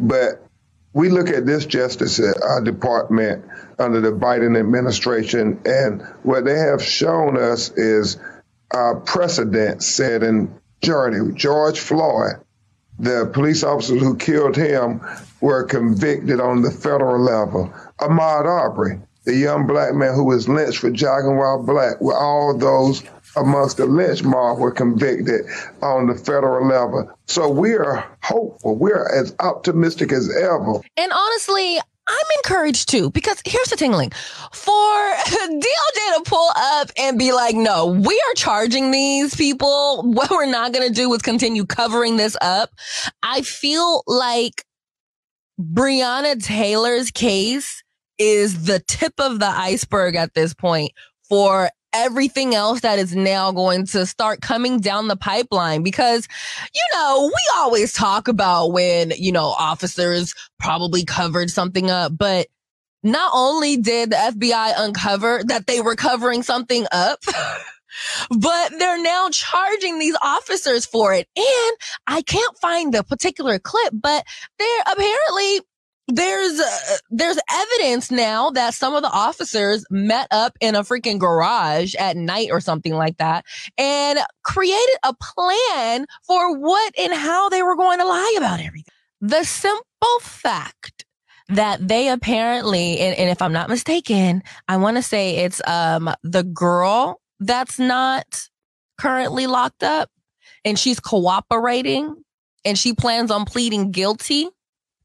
But 0.00 0.44
we 0.92 1.08
look 1.08 1.28
at 1.28 1.46
this 1.46 1.66
Justice 1.66 2.18
uh, 2.18 2.60
Department 2.64 3.44
under 3.78 4.00
the 4.00 4.10
Biden 4.10 4.58
administration, 4.58 5.60
and 5.64 6.02
what 6.24 6.44
they 6.44 6.58
have 6.58 6.82
shown 6.82 7.38
us 7.38 7.70
is 7.70 8.18
uh, 8.74 8.94
precedent 9.04 9.84
setting 9.84 10.58
journey. 10.82 11.32
George 11.34 11.78
Floyd, 11.78 12.40
the 12.98 13.30
police 13.32 13.62
officers 13.62 14.00
who 14.00 14.16
killed 14.16 14.56
him 14.56 15.00
were 15.40 15.62
convicted 15.62 16.40
on 16.40 16.62
the 16.62 16.72
federal 16.72 17.20
level. 17.20 17.72
Ahmaud 18.00 18.46
Arbery, 18.46 19.00
the 19.24 19.36
young 19.36 19.68
black 19.68 19.94
man 19.94 20.14
who 20.14 20.24
was 20.24 20.48
lynched 20.48 20.78
for 20.78 20.90
jogging 20.90 21.36
while 21.36 21.62
black, 21.62 22.00
were 22.00 22.16
all 22.16 22.56
those 22.56 23.04
amongst 23.36 23.76
the 23.76 23.86
lynch 23.86 24.22
mob 24.22 24.58
were 24.58 24.72
convicted 24.72 25.42
on 25.82 26.06
the 26.06 26.14
federal 26.14 26.66
level. 26.66 27.10
So 27.26 27.48
we 27.48 27.74
are 27.74 28.16
hopeful. 28.22 28.76
We're 28.76 29.08
as 29.14 29.34
optimistic 29.40 30.12
as 30.12 30.34
ever. 30.34 30.80
And 30.96 31.12
honestly, 31.12 31.78
I'm 32.08 32.26
encouraged 32.38 32.88
too 32.88 33.10
because 33.10 33.42
here's 33.44 33.68
the 33.68 33.76
tingling 33.76 34.10
for 34.52 34.72
DOJ 35.26 36.16
to 36.16 36.22
pull 36.24 36.50
up 36.56 36.90
and 36.96 37.18
be 37.18 37.32
like, 37.32 37.56
no, 37.56 37.86
we 37.86 38.14
are 38.14 38.34
charging 38.34 38.90
these 38.90 39.34
people. 39.34 40.02
What 40.02 40.30
we're 40.30 40.46
not 40.46 40.72
going 40.72 40.88
to 40.88 40.94
do 40.94 41.12
is 41.14 41.22
continue 41.22 41.66
covering 41.66 42.16
this 42.16 42.36
up. 42.40 42.70
I 43.22 43.42
feel 43.42 44.02
like 44.06 44.64
Breonna 45.60 46.42
Taylor's 46.42 47.10
case 47.10 47.82
is 48.18 48.64
the 48.64 48.78
tip 48.78 49.14
of 49.18 49.40
the 49.40 49.48
iceberg 49.48 50.14
at 50.14 50.34
this 50.34 50.54
point 50.54 50.92
for 51.28 51.70
everything 51.96 52.54
else 52.54 52.80
that 52.80 52.98
is 52.98 53.14
now 53.14 53.52
going 53.52 53.86
to 53.86 54.06
start 54.06 54.40
coming 54.40 54.80
down 54.80 55.08
the 55.08 55.16
pipeline 55.16 55.82
because, 55.82 56.28
you 56.74 56.82
know, 56.94 57.26
we 57.26 57.50
always 57.56 57.92
talk 57.92 58.28
about 58.28 58.72
when, 58.72 59.12
you 59.16 59.32
know, 59.32 59.46
officers 59.46 60.34
probably 60.58 61.04
covered 61.04 61.50
something 61.50 61.90
up, 61.90 62.16
but 62.16 62.46
not 63.02 63.30
only 63.34 63.76
did 63.76 64.10
the 64.10 64.16
FBI 64.16 64.74
uncover 64.76 65.42
that 65.46 65.66
they 65.66 65.80
were 65.80 65.96
covering 65.96 66.42
something 66.42 66.86
up, 66.92 67.20
but 68.30 68.72
they're 68.78 69.02
now 69.02 69.28
charging 69.30 69.98
these 69.98 70.16
officers 70.22 70.84
for 70.86 71.14
it. 71.14 71.28
And 71.36 71.76
I 72.06 72.22
can't 72.22 72.58
find 72.58 72.92
the 72.92 73.02
particular 73.02 73.58
clip, 73.58 73.92
but 73.94 74.24
they're 74.58 74.82
apparently 74.92 75.60
there's 76.08 76.60
uh, 76.60 76.96
there's 77.10 77.38
evidence 77.50 78.10
now 78.10 78.50
that 78.50 78.74
some 78.74 78.94
of 78.94 79.02
the 79.02 79.10
officers 79.10 79.84
met 79.90 80.28
up 80.30 80.56
in 80.60 80.74
a 80.74 80.82
freaking 80.82 81.18
garage 81.18 81.94
at 81.96 82.16
night 82.16 82.48
or 82.52 82.60
something 82.60 82.94
like 82.94 83.16
that 83.16 83.44
and 83.76 84.18
created 84.44 84.96
a 85.02 85.14
plan 85.14 86.06
for 86.26 86.58
what 86.58 86.94
and 86.98 87.12
how 87.12 87.48
they 87.48 87.62
were 87.62 87.76
going 87.76 87.98
to 87.98 88.04
lie 88.04 88.34
about 88.38 88.60
everything. 88.60 88.92
The 89.20 89.42
simple 89.44 89.82
fact 90.20 91.04
that 91.48 91.86
they 91.86 92.08
apparently 92.08 92.98
and, 92.98 93.18
and 93.18 93.30
if 93.30 93.42
I'm 93.42 93.52
not 93.52 93.68
mistaken, 93.68 94.42
I 94.68 94.76
want 94.76 94.96
to 94.98 95.02
say 95.02 95.38
it's 95.38 95.60
um 95.66 96.10
the 96.22 96.44
girl 96.44 97.20
that's 97.40 97.78
not 97.78 98.48
currently 98.98 99.46
locked 99.46 99.82
up 99.82 100.08
and 100.64 100.78
she's 100.78 101.00
cooperating 101.00 102.14
and 102.64 102.78
she 102.78 102.94
plans 102.94 103.30
on 103.30 103.44
pleading 103.44 103.90
guilty 103.90 104.48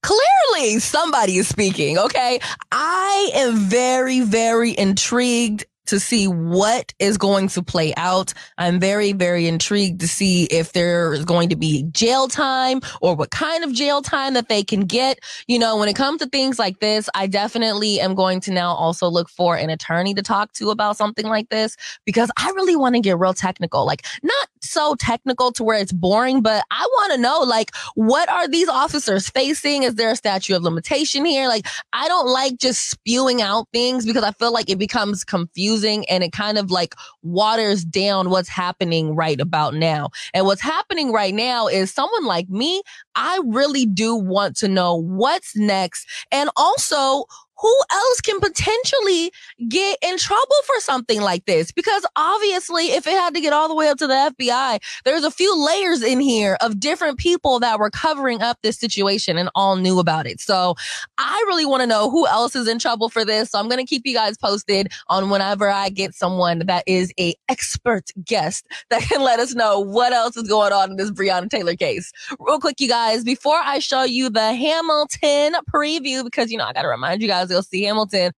clearly 0.04 0.80
somebody 0.80 1.38
is 1.38 1.48
speaking. 1.48 1.98
Okay. 1.98 2.40
I 2.72 3.32
am 3.36 3.56
very, 3.56 4.22
very 4.22 4.78
intrigued 4.78 5.66
to 5.92 6.00
see 6.00 6.26
what 6.26 6.94
is 7.00 7.18
going 7.18 7.50
to 7.50 7.62
play 7.62 7.94
out. 7.98 8.34
I'm 8.58 8.80
very, 8.80 9.12
very 9.12 9.46
intrigued 9.48 10.00
to 10.00 10.08
see 10.08 10.46
if 10.46 10.72
there's 10.72 11.26
going 11.26 11.50
to 11.50 11.58
be 11.58 11.84
jail 11.92 12.30
time 12.30 12.80
or 13.02 13.14
what 13.14 13.30
kind 13.30 13.66
of 13.66 13.74
jail 13.74 14.02
time 14.02 14.36
that 14.36 14.48
they 14.48 14.64
can 14.64 14.86
get. 14.86 15.20
You 15.48 15.60
know, 15.60 15.76
when 15.76 15.90
it 15.90 15.98
comes 15.98 16.22
to 16.22 16.30
things 16.30 16.58
like 16.58 16.80
this, 16.80 17.10
I 17.14 17.28
definitely 17.28 18.00
am 18.00 18.16
going 18.16 18.40
to 18.42 18.54
now 18.54 18.74
also 18.74 19.10
look 19.10 19.30
for 19.30 19.58
an 19.58 19.70
attorney 19.70 20.14
to 20.14 20.22
talk 20.22 20.54
to 20.54 20.70
about 20.70 20.96
something 20.96 21.26
like 21.26 21.50
this 21.50 21.76
because 22.06 22.32
I 22.38 22.52
really 22.52 22.78
want 22.78 22.96
to 22.96 23.02
get 23.02 23.20
real 23.20 23.34
technical. 23.34 23.86
Like, 23.86 24.06
not 24.24 24.48
so 24.64 24.96
technical 24.96 25.52
to 25.54 25.64
where 25.64 25.80
it's 25.80 25.92
boring, 25.92 26.42
but 26.42 26.64
I 26.72 26.88
want 26.94 27.14
to 27.14 27.22
know, 27.22 27.40
like, 27.42 27.76
what 27.96 28.30
are 28.30 28.48
these 28.48 28.70
officers 28.70 29.30
facing? 29.30 29.84
Is 29.84 29.96
there 29.96 30.12
a 30.12 30.16
statute 30.16 30.56
of 30.56 30.64
limitation 30.64 31.26
here? 31.26 31.48
Like, 31.48 31.68
I 31.94 32.08
don't 32.08 32.28
like 32.28 32.58
just 32.58 32.90
spewing 32.90 33.42
out 33.42 33.68
things 33.74 34.06
because 34.06 34.24
I 34.24 34.32
feel 34.32 34.54
like 34.54 34.70
it 34.70 34.78
becomes 34.78 35.24
confusing 35.24 35.52
confusing 35.72 36.06
and 36.10 36.24
it 36.24 36.32
kind 36.32 36.58
of 36.58 36.72
like 36.72 36.96
waters 37.24 37.84
down 37.84 38.30
what's 38.30 38.50
happening 38.50 39.16
right 39.16 39.40
about 39.40 39.74
now. 39.74 40.10
And 40.34 40.46
what's 40.46 40.62
happening 40.62 41.12
right 41.12 41.34
now 41.34 41.68
is 41.68 41.94
someone 41.94 42.26
like 42.26 42.50
me, 42.50 42.82
I 43.16 43.40
really 43.46 43.86
do 43.86 44.16
want 44.16 44.56
to 44.58 44.68
know 44.68 44.96
what's 44.96 45.56
next 45.56 46.08
and 46.32 46.50
also 46.56 47.26
who 47.62 47.76
else 47.92 48.22
can 48.22 48.40
potentially 48.40 49.32
get 49.70 49.98
in 50.02 50.18
trouble 50.18 50.56
for 50.66 50.80
something 50.80 51.22
like 51.22 51.46
this? 51.46 51.72
Because 51.72 52.06
obviously, 52.16 52.88
if 52.88 53.06
it 53.06 53.12
had 53.12 53.36
to 53.36 53.42
get 53.42 53.54
all 53.54 53.68
the 53.68 53.76
way 53.76 53.88
up 53.88 53.98
to 54.00 54.08
the 54.08 54.34
FBI, 54.38 54.80
there's 55.06 55.24
a 55.24 55.32
few 55.32 55.66
layers 55.66 56.02
in 56.02 56.20
here 56.20 56.58
of 56.62 56.80
different 56.80 57.20
people 57.20 57.60
that 57.60 57.78
were 57.78 57.92
covering 57.92 58.42
up 58.42 58.58
this 58.64 58.80
situation 58.80 59.38
and 59.38 59.50
all 59.54 59.76
knew 59.76 60.00
about 60.00 60.26
it. 60.26 60.40
So 60.40 60.76
I 61.20 61.44
really 61.48 61.66
want 61.66 61.82
to 61.82 61.88
know 61.88 62.10
who 62.10 62.26
else 62.28 62.56
is 62.56 62.68
in 62.68 62.80
trouble 62.80 63.10
for 63.10 63.24
this. 63.24 63.52
So 63.52 63.60
I'm 63.60 63.70
going 63.70 63.84
to 63.84 63.88
keep 63.88 64.02
you 64.06 64.16
guys 64.16 64.38
posted 64.38 64.92
on 65.08 65.30
whenever 65.30 65.70
I 65.70 65.90
get 65.90 66.16
someone 66.16 66.60
that 66.66 66.84
is 66.88 67.14
a 67.20 67.36
expert 67.48 68.10
guest 68.26 68.66
that 68.90 69.04
can 69.04 69.22
let 69.22 69.40
us 69.40 69.54
know 69.54 69.80
what 69.80 70.14
else 70.14 70.36
is 70.36 70.48
going 70.48 70.74
on 70.74 70.92
in 70.92 70.98
this 70.98 71.12
Breonna 71.12 71.50
Taylor 71.50 71.76
case. 71.76 72.12
Real 72.40 72.60
quick, 72.60 72.80
you 72.80 72.88
guys, 72.88 73.24
before 73.24 73.60
I 73.64 73.78
show 73.80 74.04
you 74.04 74.30
the 74.30 74.54
Hamilton 74.54 75.54
preview, 75.72 76.24
because, 76.24 76.52
you 76.52 76.58
know, 76.58 76.66
I 76.66 76.74
got 76.74 76.82
to 76.84 76.88
remind 76.88 77.22
you 77.22 77.28
guys 77.28 77.51
You'll 77.52 77.64
see 77.64 77.84
Hamilton. 77.84 78.32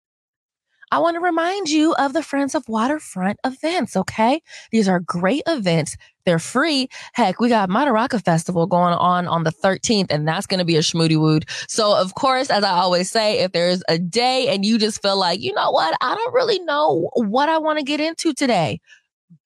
I 0.92 0.98
want 0.98 1.14
to 1.14 1.20
remind 1.20 1.70
you 1.70 1.94
of 1.94 2.12
the 2.12 2.22
Friends 2.22 2.54
of 2.54 2.68
Waterfront 2.68 3.38
events, 3.44 3.96
okay? 3.96 4.42
These 4.72 4.90
are 4.90 5.00
great 5.00 5.42
events. 5.46 5.96
They're 6.26 6.38
free. 6.38 6.88
Heck, 7.14 7.40
we 7.40 7.48
got 7.48 7.70
Madaraka 7.70 8.22
Festival 8.22 8.66
going 8.66 8.92
on 8.92 9.26
on 9.26 9.44
the 9.44 9.52
13th, 9.52 10.08
and 10.10 10.28
that's 10.28 10.46
going 10.46 10.58
to 10.58 10.66
be 10.66 10.76
a 10.76 10.80
schmoody 10.80 11.18
wood. 11.18 11.46
So, 11.66 11.96
of 11.96 12.14
course, 12.14 12.50
as 12.50 12.62
I 12.62 12.72
always 12.72 13.10
say, 13.10 13.38
if 13.38 13.52
there's 13.52 13.82
a 13.88 13.98
day 13.98 14.48
and 14.48 14.66
you 14.66 14.76
just 14.76 15.00
feel 15.00 15.16
like, 15.16 15.40
you 15.40 15.54
know 15.54 15.70
what, 15.70 15.96
I 16.02 16.14
don't 16.14 16.34
really 16.34 16.58
know 16.58 17.08
what 17.14 17.48
I 17.48 17.56
want 17.56 17.78
to 17.78 17.84
get 17.86 18.00
into 18.00 18.34
today, 18.34 18.78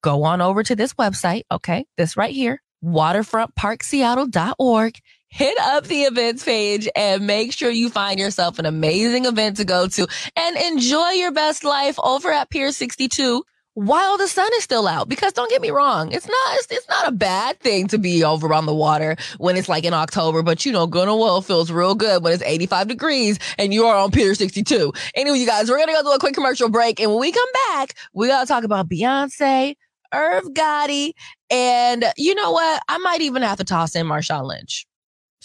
go 0.03 0.25
on 0.25 0.41
over 0.41 0.65
to 0.65 0.75
this 0.75 0.95
website, 0.95 1.43
okay? 1.53 1.87
This 1.97 2.17
right 2.17 2.35
here, 2.35 2.61
waterfrontparkseattle.org 2.85 4.99
hit 5.29 5.59
up 5.61 5.85
the 5.85 6.03
events 6.03 6.45
page 6.45 6.89
and 6.97 7.27
make 7.27 7.53
sure 7.53 7.71
you 7.71 7.91
find 7.91 8.19
yourself 8.19 8.59
an 8.59 8.67
amazing 8.67 9.25
event 9.27 9.57
to 9.59 9.65
go 9.65 9.87
to 9.89 10.07
and 10.37 10.57
enjoy 10.57 11.11
your 11.11 11.33
best 11.33 11.65
life 11.65 11.99
over 12.03 12.31
at 12.31 12.51
Pier 12.51 12.73
62 12.73 13.45
while 13.77 14.17
the 14.17 14.27
sun 14.27 14.49
is 14.57 14.65
still 14.65 14.89
out. 14.89 15.07
Because 15.07 15.35
don't 15.35 15.51
get 15.51 15.61
me 15.61 15.71
wrong, 15.71 16.11
it's 16.11 16.27
not 16.27 16.55
it's, 16.55 16.67
it's 16.71 16.89
not 16.89 17.09
a 17.09 17.13
bad 17.13 17.61
thing 17.61 17.87
to 17.89 17.99
be 17.99 18.25
over 18.25 18.53
on 18.55 18.65
the 18.65 18.75
water 18.75 19.17
when 19.37 19.57
it's 19.57 19.69
like 19.69 19.85
in 19.85 19.93
October, 19.93 20.43
but 20.43 20.65
you 20.65 20.73
know, 20.73 20.87
going 20.87 21.09
to 21.09 21.15
well 21.15 21.43
feels 21.43 21.71
real 21.71 21.95
good 21.95 22.25
when 22.25 22.33
it's 22.33 22.43
85 22.43 22.89
degrees 22.89 23.39
and 23.59 23.75
you 23.75 23.85
are 23.85 23.97
on 23.97 24.11
Pier 24.11 24.35
62. 24.35 24.93
Anyway, 25.15 25.39
you 25.39 25.47
guys, 25.47 25.71
we're 25.71 25.79
gonna 25.79 25.93
go 25.93 26.03
do 26.03 26.13
a 26.13 26.19
quick 26.19 26.35
commercial 26.35 26.71
break, 26.71 26.99
and 26.99 27.11
when 27.11 27.21
we 27.21 27.31
come 27.31 27.49
back, 27.69 27.95
we 28.15 28.27
gotta 28.27 28.47
talk 28.47 28.65
about 28.65 28.89
Beyonce, 28.89 29.77
Irv 30.15 30.45
Gotti, 30.55 31.13
and 31.51 32.05
you 32.17 32.35
know 32.35 32.53
what? 32.53 32.83
I 32.89 32.97
might 32.99 33.21
even 33.21 33.43
have 33.43 33.59
to 33.59 33.65
toss 33.65 33.95
in 33.95 34.07
Marshawn 34.07 34.47
Lynch. 34.47 34.87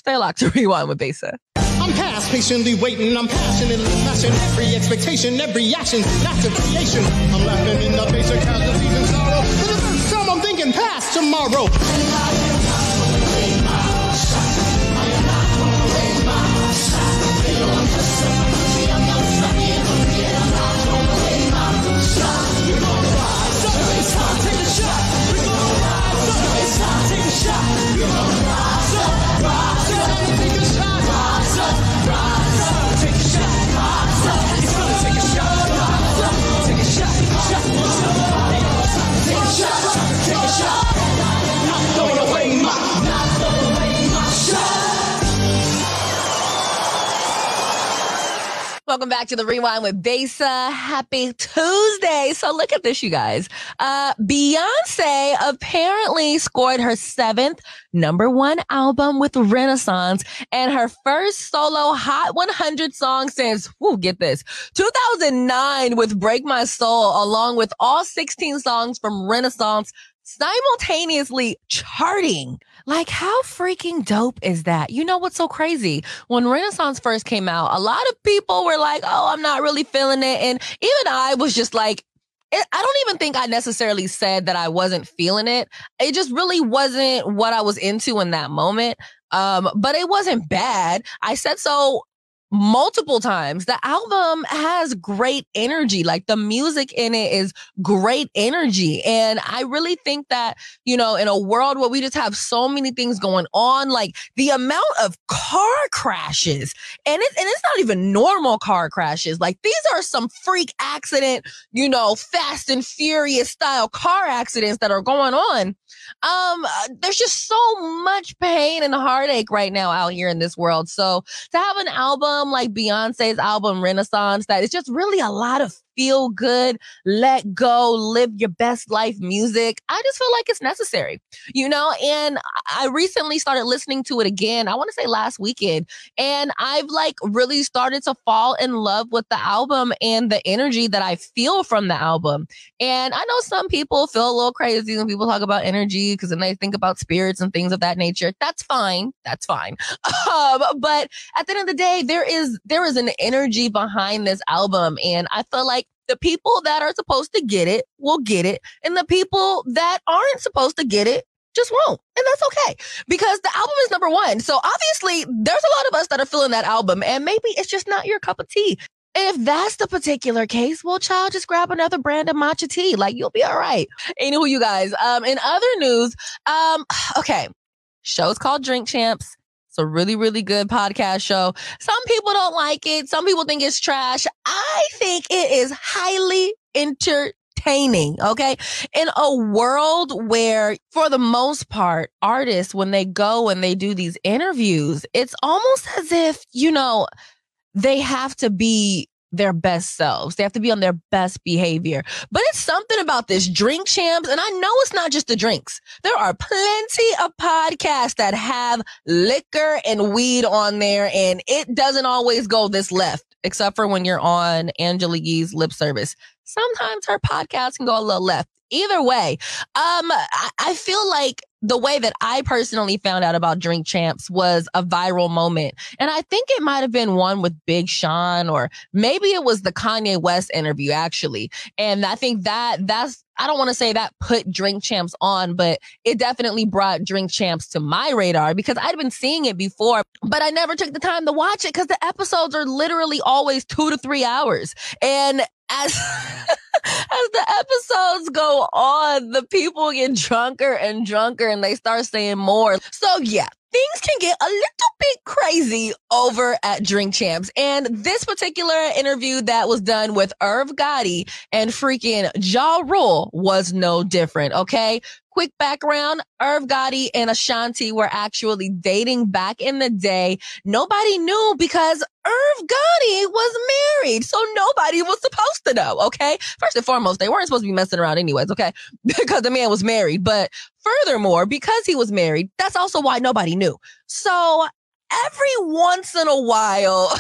Stay 0.02 0.18
locked 0.18 0.40
to 0.40 0.50
rewind 0.56 0.90
with 0.90 0.98
Besa. 0.98 1.38
I'm 1.56 1.94
past 1.94 2.32
patiently 2.32 2.74
waiting. 2.74 3.16
I'm 3.16 3.28
passionately 3.28 3.86
flashing 3.86 4.32
every 4.32 4.76
expectation, 4.76 5.40
every 5.40 5.76
action, 5.76 6.02
that's 6.02 6.44
a 6.44 6.50
creation. 6.50 7.06
I'm 7.06 7.46
laughing 7.46 7.86
in 7.86 7.92
the 7.92 8.08
face 8.10 8.32
of 8.32 8.40
casualties 8.40 8.98
and 8.98 9.06
sorrow. 9.06 9.42
For 9.44 9.68
the 9.68 9.78
first 9.78 10.12
time, 10.12 10.30
I'm 10.32 10.42
thinking 10.42 10.74
past 10.74 11.14
tomorrow. 11.14 11.68
Welcome 48.92 49.08
back 49.08 49.28
to 49.30 49.38
the 49.38 49.46
Rewind 49.46 49.84
with 49.84 50.04
Besa. 50.04 50.70
Happy 50.70 51.32
Tuesday. 51.32 52.34
So 52.36 52.52
look 52.54 52.74
at 52.74 52.84
this, 52.84 53.02
you 53.02 53.10
guys. 53.10 53.48
Uh, 53.80 54.14
Beyonce 54.16 55.36
apparently 55.48 56.38
scored 56.40 56.82
her 56.82 56.98
seventh 56.98 57.62
number 57.94 58.30
one 58.30 58.58
album 58.70 59.18
with 59.18 59.38
Renaissance 59.38 60.26
and 60.52 60.74
her 60.74 60.90
first 61.06 61.50
solo 61.52 61.94
Hot 61.94 62.36
100 62.36 62.94
song 62.94 63.30
since, 63.30 63.70
whoo, 63.80 63.98
get 63.98 64.20
this, 64.20 64.44
2009 64.74 65.96
with 65.96 66.20
Break 66.20 66.44
My 66.44 66.66
Soul, 66.66 67.24
along 67.24 67.56
with 67.56 67.72
all 67.80 68.04
16 68.04 68.60
songs 68.60 69.00
from 69.00 69.26
Renaissance 69.26 69.94
simultaneously 70.38 71.58
charting. 71.68 72.60
Like, 72.86 73.10
how 73.10 73.42
freaking 73.44 74.06
dope 74.06 74.40
is 74.42 74.64
that? 74.64 74.90
You 74.90 75.06
know 75.06 75.18
what's 75.18 75.36
so 75.36 75.48
crazy? 75.48 76.04
When 76.28 76.48
Renaissance 76.48 77.00
first 77.00 77.26
came 77.26 77.48
out, 77.48 77.76
a 77.76 77.80
lot 77.80 78.02
of 78.10 78.24
people 78.24 78.66
were 78.66 78.78
like, 78.78 79.04
oh, 79.06 79.32
I'm 79.32 79.42
not 79.42 79.62
really 79.62 79.84
feeling 79.84 80.24
it. 80.24 80.42
And 80.42 80.62
even 80.82 81.08
I 81.08 81.36
was 81.36 81.54
just 81.54 81.74
like, 81.74 82.04
I 82.54 82.66
don't 82.72 82.98
even 83.08 83.18
think 83.18 83.38
I 83.38 83.46
necessarily 83.46 84.08
said 84.08 84.46
that 84.48 84.58
I 84.58 84.68
wasn't 84.68 85.08
feeling 85.08 85.48
it. 85.48 85.70
It 86.02 86.14
just 86.14 86.32
really 86.32 86.60
wasn't 86.60 87.34
what 87.34 87.54
I 87.54 87.62
was 87.62 87.78
into 87.78 88.20
in 88.20 88.32
that 88.32 88.52
moment. 88.52 88.98
Um, 89.32 89.70
but 89.76 89.96
it 89.96 90.10
wasn't 90.10 90.50
bad. 90.50 91.04
I 91.22 91.36
said 91.36 91.60
so 91.60 92.02
multiple 92.52 93.20
times. 93.20 93.66
The 93.66 93.80
album 93.84 94.46
has 94.50 94.94
great 94.96 95.48
energy. 95.56 96.04
Like 96.04 96.28
the 96.28 96.36
music 96.36 96.92
in 96.94 97.16
it 97.16 97.32
is 97.32 97.54
great 97.82 98.30
energy. 98.36 99.02
And 99.04 99.40
I 99.46 99.64
really 99.64 99.96
think 99.96 100.28
that, 100.30 100.58
you 100.84 100.98
know, 100.98 101.16
in 101.16 101.28
a 101.28 101.38
world 101.38 101.80
where 101.80 101.90
we 101.90 102.02
just 102.02 102.14
have 102.14 102.36
so 102.36 102.68
many 102.68 102.92
things 102.92 103.20
going 103.20 103.46
on, 103.54 103.90
like 103.90 104.16
the 104.36 104.50
amount 104.50 104.84
of 105.02 105.16
car 105.28 105.62
crashes 105.92 106.74
and 107.06 107.22
it, 107.22 107.32
and 107.38 107.48
it's 107.48 107.64
not 107.64 107.80
even 107.80 108.12
normal 108.12 108.58
car 108.58 108.90
crashes. 108.90 109.40
Like 109.40 109.58
these 109.64 109.74
are 109.94 110.02
some 110.02 110.28
freak 110.44 110.74
accident, 110.80 111.48
you 111.72 111.88
know, 111.88 112.16
fast 112.16 112.70
and 112.70 112.86
furious 112.86 113.50
style 113.50 113.88
car 113.88 114.26
accidents 114.26 114.80
that 114.80 114.92
are 114.92 115.02
going 115.02 115.34
on. 115.34 115.76
Um, 116.24 116.66
uh, 116.66 116.90
there's 117.02 117.18
just 117.18 117.48
so 117.48 118.02
much 118.04 118.38
pain 118.40 118.84
and 118.84 118.94
heartache 118.94 119.50
right 119.52 119.72
now 119.72 119.92
out 119.92 120.10
here 120.10 120.28
in 120.28 120.40
this 120.40 120.58
world. 120.58 120.90
So 120.90 121.24
to 121.52 121.58
have 121.58 121.78
an 121.78 121.88
album 121.88 122.41
album 122.42 122.52
like 122.52 122.74
Beyonce's 122.74 123.38
album 123.38 123.84
Renaissance 123.84 124.48
that 124.48 124.64
is 124.64 124.72
just 124.72 124.90
really 124.90 125.20
a 125.20 125.30
lot 125.30 125.62
of 125.62 125.76
feel 125.96 126.30
good, 126.30 126.78
let 127.06 127.54
go, 127.54 127.94
live 127.94 128.32
your 128.38 128.50
best 128.50 128.92
life 128.92 129.18
music. 129.20 129.82
I 129.90 130.02
just 130.04 130.18
feel 130.18 130.32
like 130.32 130.50
it's 130.50 130.62
necessary, 130.62 131.22
you 131.54 131.68
know? 131.68 131.94
And 132.04 132.38
I 132.70 132.88
recently 132.88 133.40
started 133.40 133.66
listening 133.66 134.04
to 134.06 134.20
it 134.20 134.28
again. 134.28 134.68
I 134.68 134.76
want 134.76 134.90
to 134.90 135.02
say 135.02 135.08
last 135.08 135.40
weekend. 135.40 135.88
And 136.18 136.52
I've 136.60 136.86
like 136.86 137.16
really 137.24 137.64
started 137.64 138.04
to 138.04 138.16
fall 138.26 138.56
in 138.56 138.76
love 138.76 139.08
with 139.12 139.28
the 139.30 139.40
album 139.40 139.94
and 140.02 140.32
the 140.32 140.46
energy 140.46 140.88
that 140.88 141.02
I 141.02 141.16
feel 141.16 141.64
from 141.64 141.88
the 141.88 141.96
album. 141.96 142.48
And 142.80 143.14
I 143.14 143.20
know 143.20 143.40
some 143.42 143.68
people 143.68 144.08
feel 144.08 144.30
a 144.30 144.36
little 144.36 144.54
crazy 144.54 144.98
when 144.98 145.08
people 145.08 145.28
talk 145.28 145.42
about 145.42 145.66
energy 145.66 146.14
because 146.14 146.30
then 146.30 146.40
they 146.40 146.56
think 146.56 146.76
about 146.76 147.00
spirits 147.00 147.42
and 147.42 147.52
things 147.54 147.72
of 147.72 147.80
that 147.82 147.98
nature. 147.98 148.34
That's 148.40 148.64
fine. 148.64 149.12
That's 149.26 149.46
fine. 149.46 149.78
Um, 150.32 150.62
but 150.78 151.10
at 151.38 151.46
the 151.48 151.54
end 151.54 151.62
of 151.62 151.68
the 151.68 151.74
day, 151.74 152.04
there 152.06 152.24
is, 152.24 152.60
there 152.64 152.86
is 152.86 152.96
an 152.96 153.10
energy 153.20 153.70
behind 153.70 154.26
this 154.26 154.42
album. 154.48 154.98
And 155.04 155.28
I 155.32 155.44
feel 155.44 155.66
like 155.66 155.88
the 156.12 156.18
people 156.18 156.62
that 156.66 156.82
are 156.82 156.94
supposed 156.94 157.34
to 157.34 157.42
get 157.42 157.70
it 157.70 157.86
will 157.98 158.20
get 158.20 158.46
it, 158.46 158.62
and 158.84 158.98
the 158.98 159.06
people 159.06 159.64
that 159.74 160.00
aren't 160.08 160.42
supposed 160.42 160.76
to 160.78 160.86
get 160.86 161.08
it 161.08 161.24
just 161.56 161.72
won't. 161.72 162.02
And 162.18 162.26
that's 162.28 162.44
okay 162.48 162.76
because 163.08 163.40
the 163.40 163.52
album 163.56 163.74
is 163.86 163.92
number 163.92 164.10
one. 164.10 164.42
So 164.42 164.60
obviously, 164.62 165.26
there's 165.42 165.64
a 165.64 165.76
lot 165.78 165.88
of 165.90 165.96
us 165.96 166.08
that 166.08 166.20
are 166.20 166.26
feeling 166.26 166.52
that 166.52 166.66
album, 166.66 167.02
and 167.04 167.24
maybe 167.24 167.48
it's 167.58 167.70
just 167.70 167.88
not 167.88 168.06
your 168.06 168.20
cup 168.20 168.42
of 168.42 168.50
tea. 168.50 168.78
If 169.16 169.44
that's 169.44 169.78
the 169.78 169.88
particular 169.88 170.48
case, 170.48 170.84
well, 170.84 171.00
child, 171.00 171.32
just 171.32 171.48
grab 171.48 171.72
another 171.72 171.98
brand 171.98 172.30
of 172.30 172.36
matcha 172.36 172.68
tea. 172.70 172.96
Like 172.96 173.16
you'll 173.16 173.30
be 173.30 173.44
all 173.44 173.58
right. 173.58 173.88
Anywho, 174.22 174.50
you 174.50 174.60
guys. 174.60 174.94
Um, 174.94 175.24
in 175.24 175.38
other 175.44 175.66
news, 175.78 176.14
um, 176.46 176.86
okay, 177.18 177.48
show's 178.02 178.38
called 178.38 178.64
Drink 178.64 178.88
Champs. 178.88 179.36
It's 179.72 179.78
a 179.78 179.86
really, 179.86 180.18
really 180.18 180.42
good 180.42 180.68
podcast 180.68 181.22
show. 181.22 181.54
Some 181.80 182.04
people 182.06 182.34
don't 182.34 182.54
like 182.54 182.86
it. 182.86 183.08
Some 183.08 183.26
people 183.26 183.46
think 183.46 183.62
it's 183.62 183.80
trash. 183.80 184.28
I 184.46 184.88
think 184.96 185.28
it 185.30 185.50
is 185.50 185.72
highly 185.72 186.54
entertaining. 186.76 188.22
Okay. 188.22 188.58
In 188.94 189.08
a 189.16 189.34
world 189.34 190.28
where, 190.28 190.76
for 190.92 191.10
the 191.10 191.18
most 191.18 191.70
part, 191.70 192.12
artists, 192.22 192.76
when 192.76 192.92
they 192.92 193.06
go 193.06 193.48
and 193.48 193.64
they 193.64 193.74
do 193.74 193.96
these 193.96 194.18
interviews, 194.26 195.06
it's 195.14 195.36
almost 195.42 195.88
as 195.98 196.12
if, 196.12 196.44
you 196.52 196.70
know, 196.70 197.08
they 197.74 198.02
have 198.02 198.36
to 198.36 198.50
be 198.50 199.08
their 199.32 199.54
best 199.54 199.96
selves. 199.96 200.36
They 200.36 200.44
have 200.44 200.54
to 200.54 200.60
be 200.60 200.72
on 200.72 200.80
their 200.80 200.94
best 201.12 201.44
behavior. 201.44 202.04
But 202.32 202.44
it's 202.48 202.60
something 202.60 203.00
about 203.00 203.28
this 203.28 203.48
drink 203.48 203.88
champs. 203.88 204.30
And 204.30 204.40
I 204.40 204.50
know 204.50 204.72
it's 204.80 204.94
not 204.94 205.12
just 205.12 205.28
the 205.28 205.36
drinks. 205.36 205.82
There 206.04 206.18
are 206.18 206.34
plenty 206.34 207.10
of 207.24 207.32
podcasts 207.38 208.16
that 208.16 208.34
have 208.34 208.82
liquor 209.06 209.80
and 209.86 210.14
weed 210.14 210.46
on 210.46 210.80
there 210.80 211.10
and 211.14 211.42
it 211.48 211.74
doesn't 211.74 212.06
always 212.06 212.48
go 212.48 212.68
this 212.68 212.92
left, 212.92 213.26
except 213.44 213.76
for 213.76 213.88
when 213.88 214.06
you're 214.06 214.20
on 214.20 214.70
Angela 214.80 215.18
Yee's 215.18 215.54
lip 215.54 215.74
service. 215.74 216.16
Sometimes 216.44 217.06
her 217.08 217.20
podcast 217.20 217.78
can 217.78 217.86
go 217.86 218.00
a 218.00 218.02
little 218.02 218.24
left. 218.24 218.50
Either 218.70 219.04
way, 219.04 219.38
um, 219.76 220.12
I, 220.12 220.50
I 220.60 220.74
feel 220.76 221.10
like 221.10 221.42
the 221.62 221.78
way 221.78 222.00
that 222.00 222.14
I 222.22 222.42
personally 222.44 222.98
found 222.98 223.24
out 223.24 223.36
about 223.36 223.60
Drink 223.60 223.86
Champs 223.86 224.30
was 224.30 224.68
a 224.74 224.84
viral 224.84 225.30
moment. 225.30 225.76
And 226.00 226.10
I 226.10 226.22
think 226.22 226.48
it 226.50 226.64
might 226.64 226.80
have 226.80 226.92
been 226.92 227.16
one 227.16 227.42
with 227.42 227.56
Big 227.66 227.88
Sean 227.88 228.50
or 228.50 228.70
maybe 228.94 229.28
it 229.28 229.44
was 229.44 229.62
the 229.62 229.72
Kanye 229.72 230.22
West 230.22 230.52
interview 230.54 230.92
actually. 230.92 231.52
And 231.78 232.06
I 232.06 232.16
think 232.16 232.44
that 232.44 232.78
that's 232.88 233.24
I 233.38 233.48
don't 233.48 233.58
want 233.58 233.70
to 233.70 233.74
say 233.74 233.92
that 233.94 234.14
put 234.20 234.52
Drink 234.52 234.84
Champs 234.84 235.16
on, 235.20 235.56
but 235.56 235.80
it 236.04 236.20
definitely 236.20 236.66
brought 236.66 237.04
Drink 237.04 237.32
Champs 237.32 237.68
to 237.70 237.80
my 237.80 238.12
radar 238.12 238.54
because 238.54 238.78
I'd 238.80 238.98
been 238.98 239.10
seeing 239.10 239.46
it 239.46 239.58
before, 239.58 240.04
but 240.22 240.44
I 240.44 240.50
never 240.50 240.76
took 240.76 240.94
the 240.94 241.00
time 241.00 241.26
to 241.26 241.32
watch 241.32 241.66
it 241.66 241.74
because 241.74 241.88
the 241.88 242.04
episodes 242.06 242.54
are 242.54 242.66
literally 242.66 243.20
always 243.22 243.66
two 243.66 243.90
to 243.90 243.98
three 243.98 244.24
hours. 244.24 244.76
And 245.02 245.42
as 245.72 245.98
the 247.32 247.46
episodes 247.60 248.30
go 248.30 248.68
on, 248.74 249.32
the 249.32 249.44
people 249.44 249.92
get 249.92 250.16
drunker 250.16 250.74
and 250.74 251.06
drunker 251.06 251.48
and 251.48 251.64
they 251.64 251.76
start 251.76 252.06
saying 252.06 252.38
more. 252.38 252.78
So 252.92 253.18
yeah, 253.20 253.48
things 253.72 254.02
can 254.02 254.18
get 254.20 254.38
a 254.42 254.46
little 254.46 254.96
bit 255.00 255.18
crazy 255.26 255.94
over 256.12 256.58
at 256.64 256.84
Drink 256.84 257.14
Champs. 257.14 257.50
And 257.56 257.88
this 257.88 258.26
particular 258.26 258.76
interview 258.98 259.42
that 259.42 259.68
was 259.68 259.82
done 259.82 260.14
with 260.14 260.34
Irv 260.42 260.70
Gotti 260.70 261.30
and 261.52 261.72
freaking 261.72 262.30
Ja 262.36 262.82
Rule 262.86 263.30
was 263.34 263.74
no 263.74 264.04
different. 264.04 264.54
Okay. 264.54 265.02
Quick 265.32 265.52
background, 265.58 266.22
Irv 266.42 266.64
Gotti 266.64 267.10
and 267.14 267.30
Ashanti 267.30 267.92
were 267.92 268.10
actually 268.12 268.70
dating 268.70 269.28
back 269.28 269.62
in 269.62 269.80
the 269.80 269.90
day. 269.90 270.38
Nobody 270.66 271.18
knew 271.18 271.56
because 271.58 272.04
Irv 272.26 272.68
Gotti 272.68 273.26
was 273.28 273.58
married. 274.04 274.26
So 274.26 274.38
nobody 274.54 275.02
was 275.02 275.22
supposed 275.22 275.66
to 275.66 275.74
know. 275.74 276.00
Okay. 276.08 276.38
First 276.60 276.76
and 276.76 276.86
foremost, 276.86 277.20
they 277.20 277.30
weren't 277.30 277.48
supposed 277.48 277.64
to 277.64 277.68
be 277.68 277.74
messing 277.74 278.00
around 278.00 278.18
anyways. 278.18 278.52
Okay. 278.52 278.74
because 279.06 279.42
the 279.44 279.52
man 279.52 279.70
was 279.70 279.84
married. 279.84 280.24
But 280.24 280.50
furthermore, 280.80 281.46
because 281.46 281.86
he 281.86 281.96
was 281.96 282.12
married, 282.12 282.50
that's 282.58 282.76
also 282.76 283.02
why 283.02 283.20
nobody 283.20 283.56
knew. 283.56 283.78
So 284.08 284.68
every 285.26 285.56
once 285.60 286.16
in 286.16 286.28
a 286.28 286.42
while, 286.42 287.12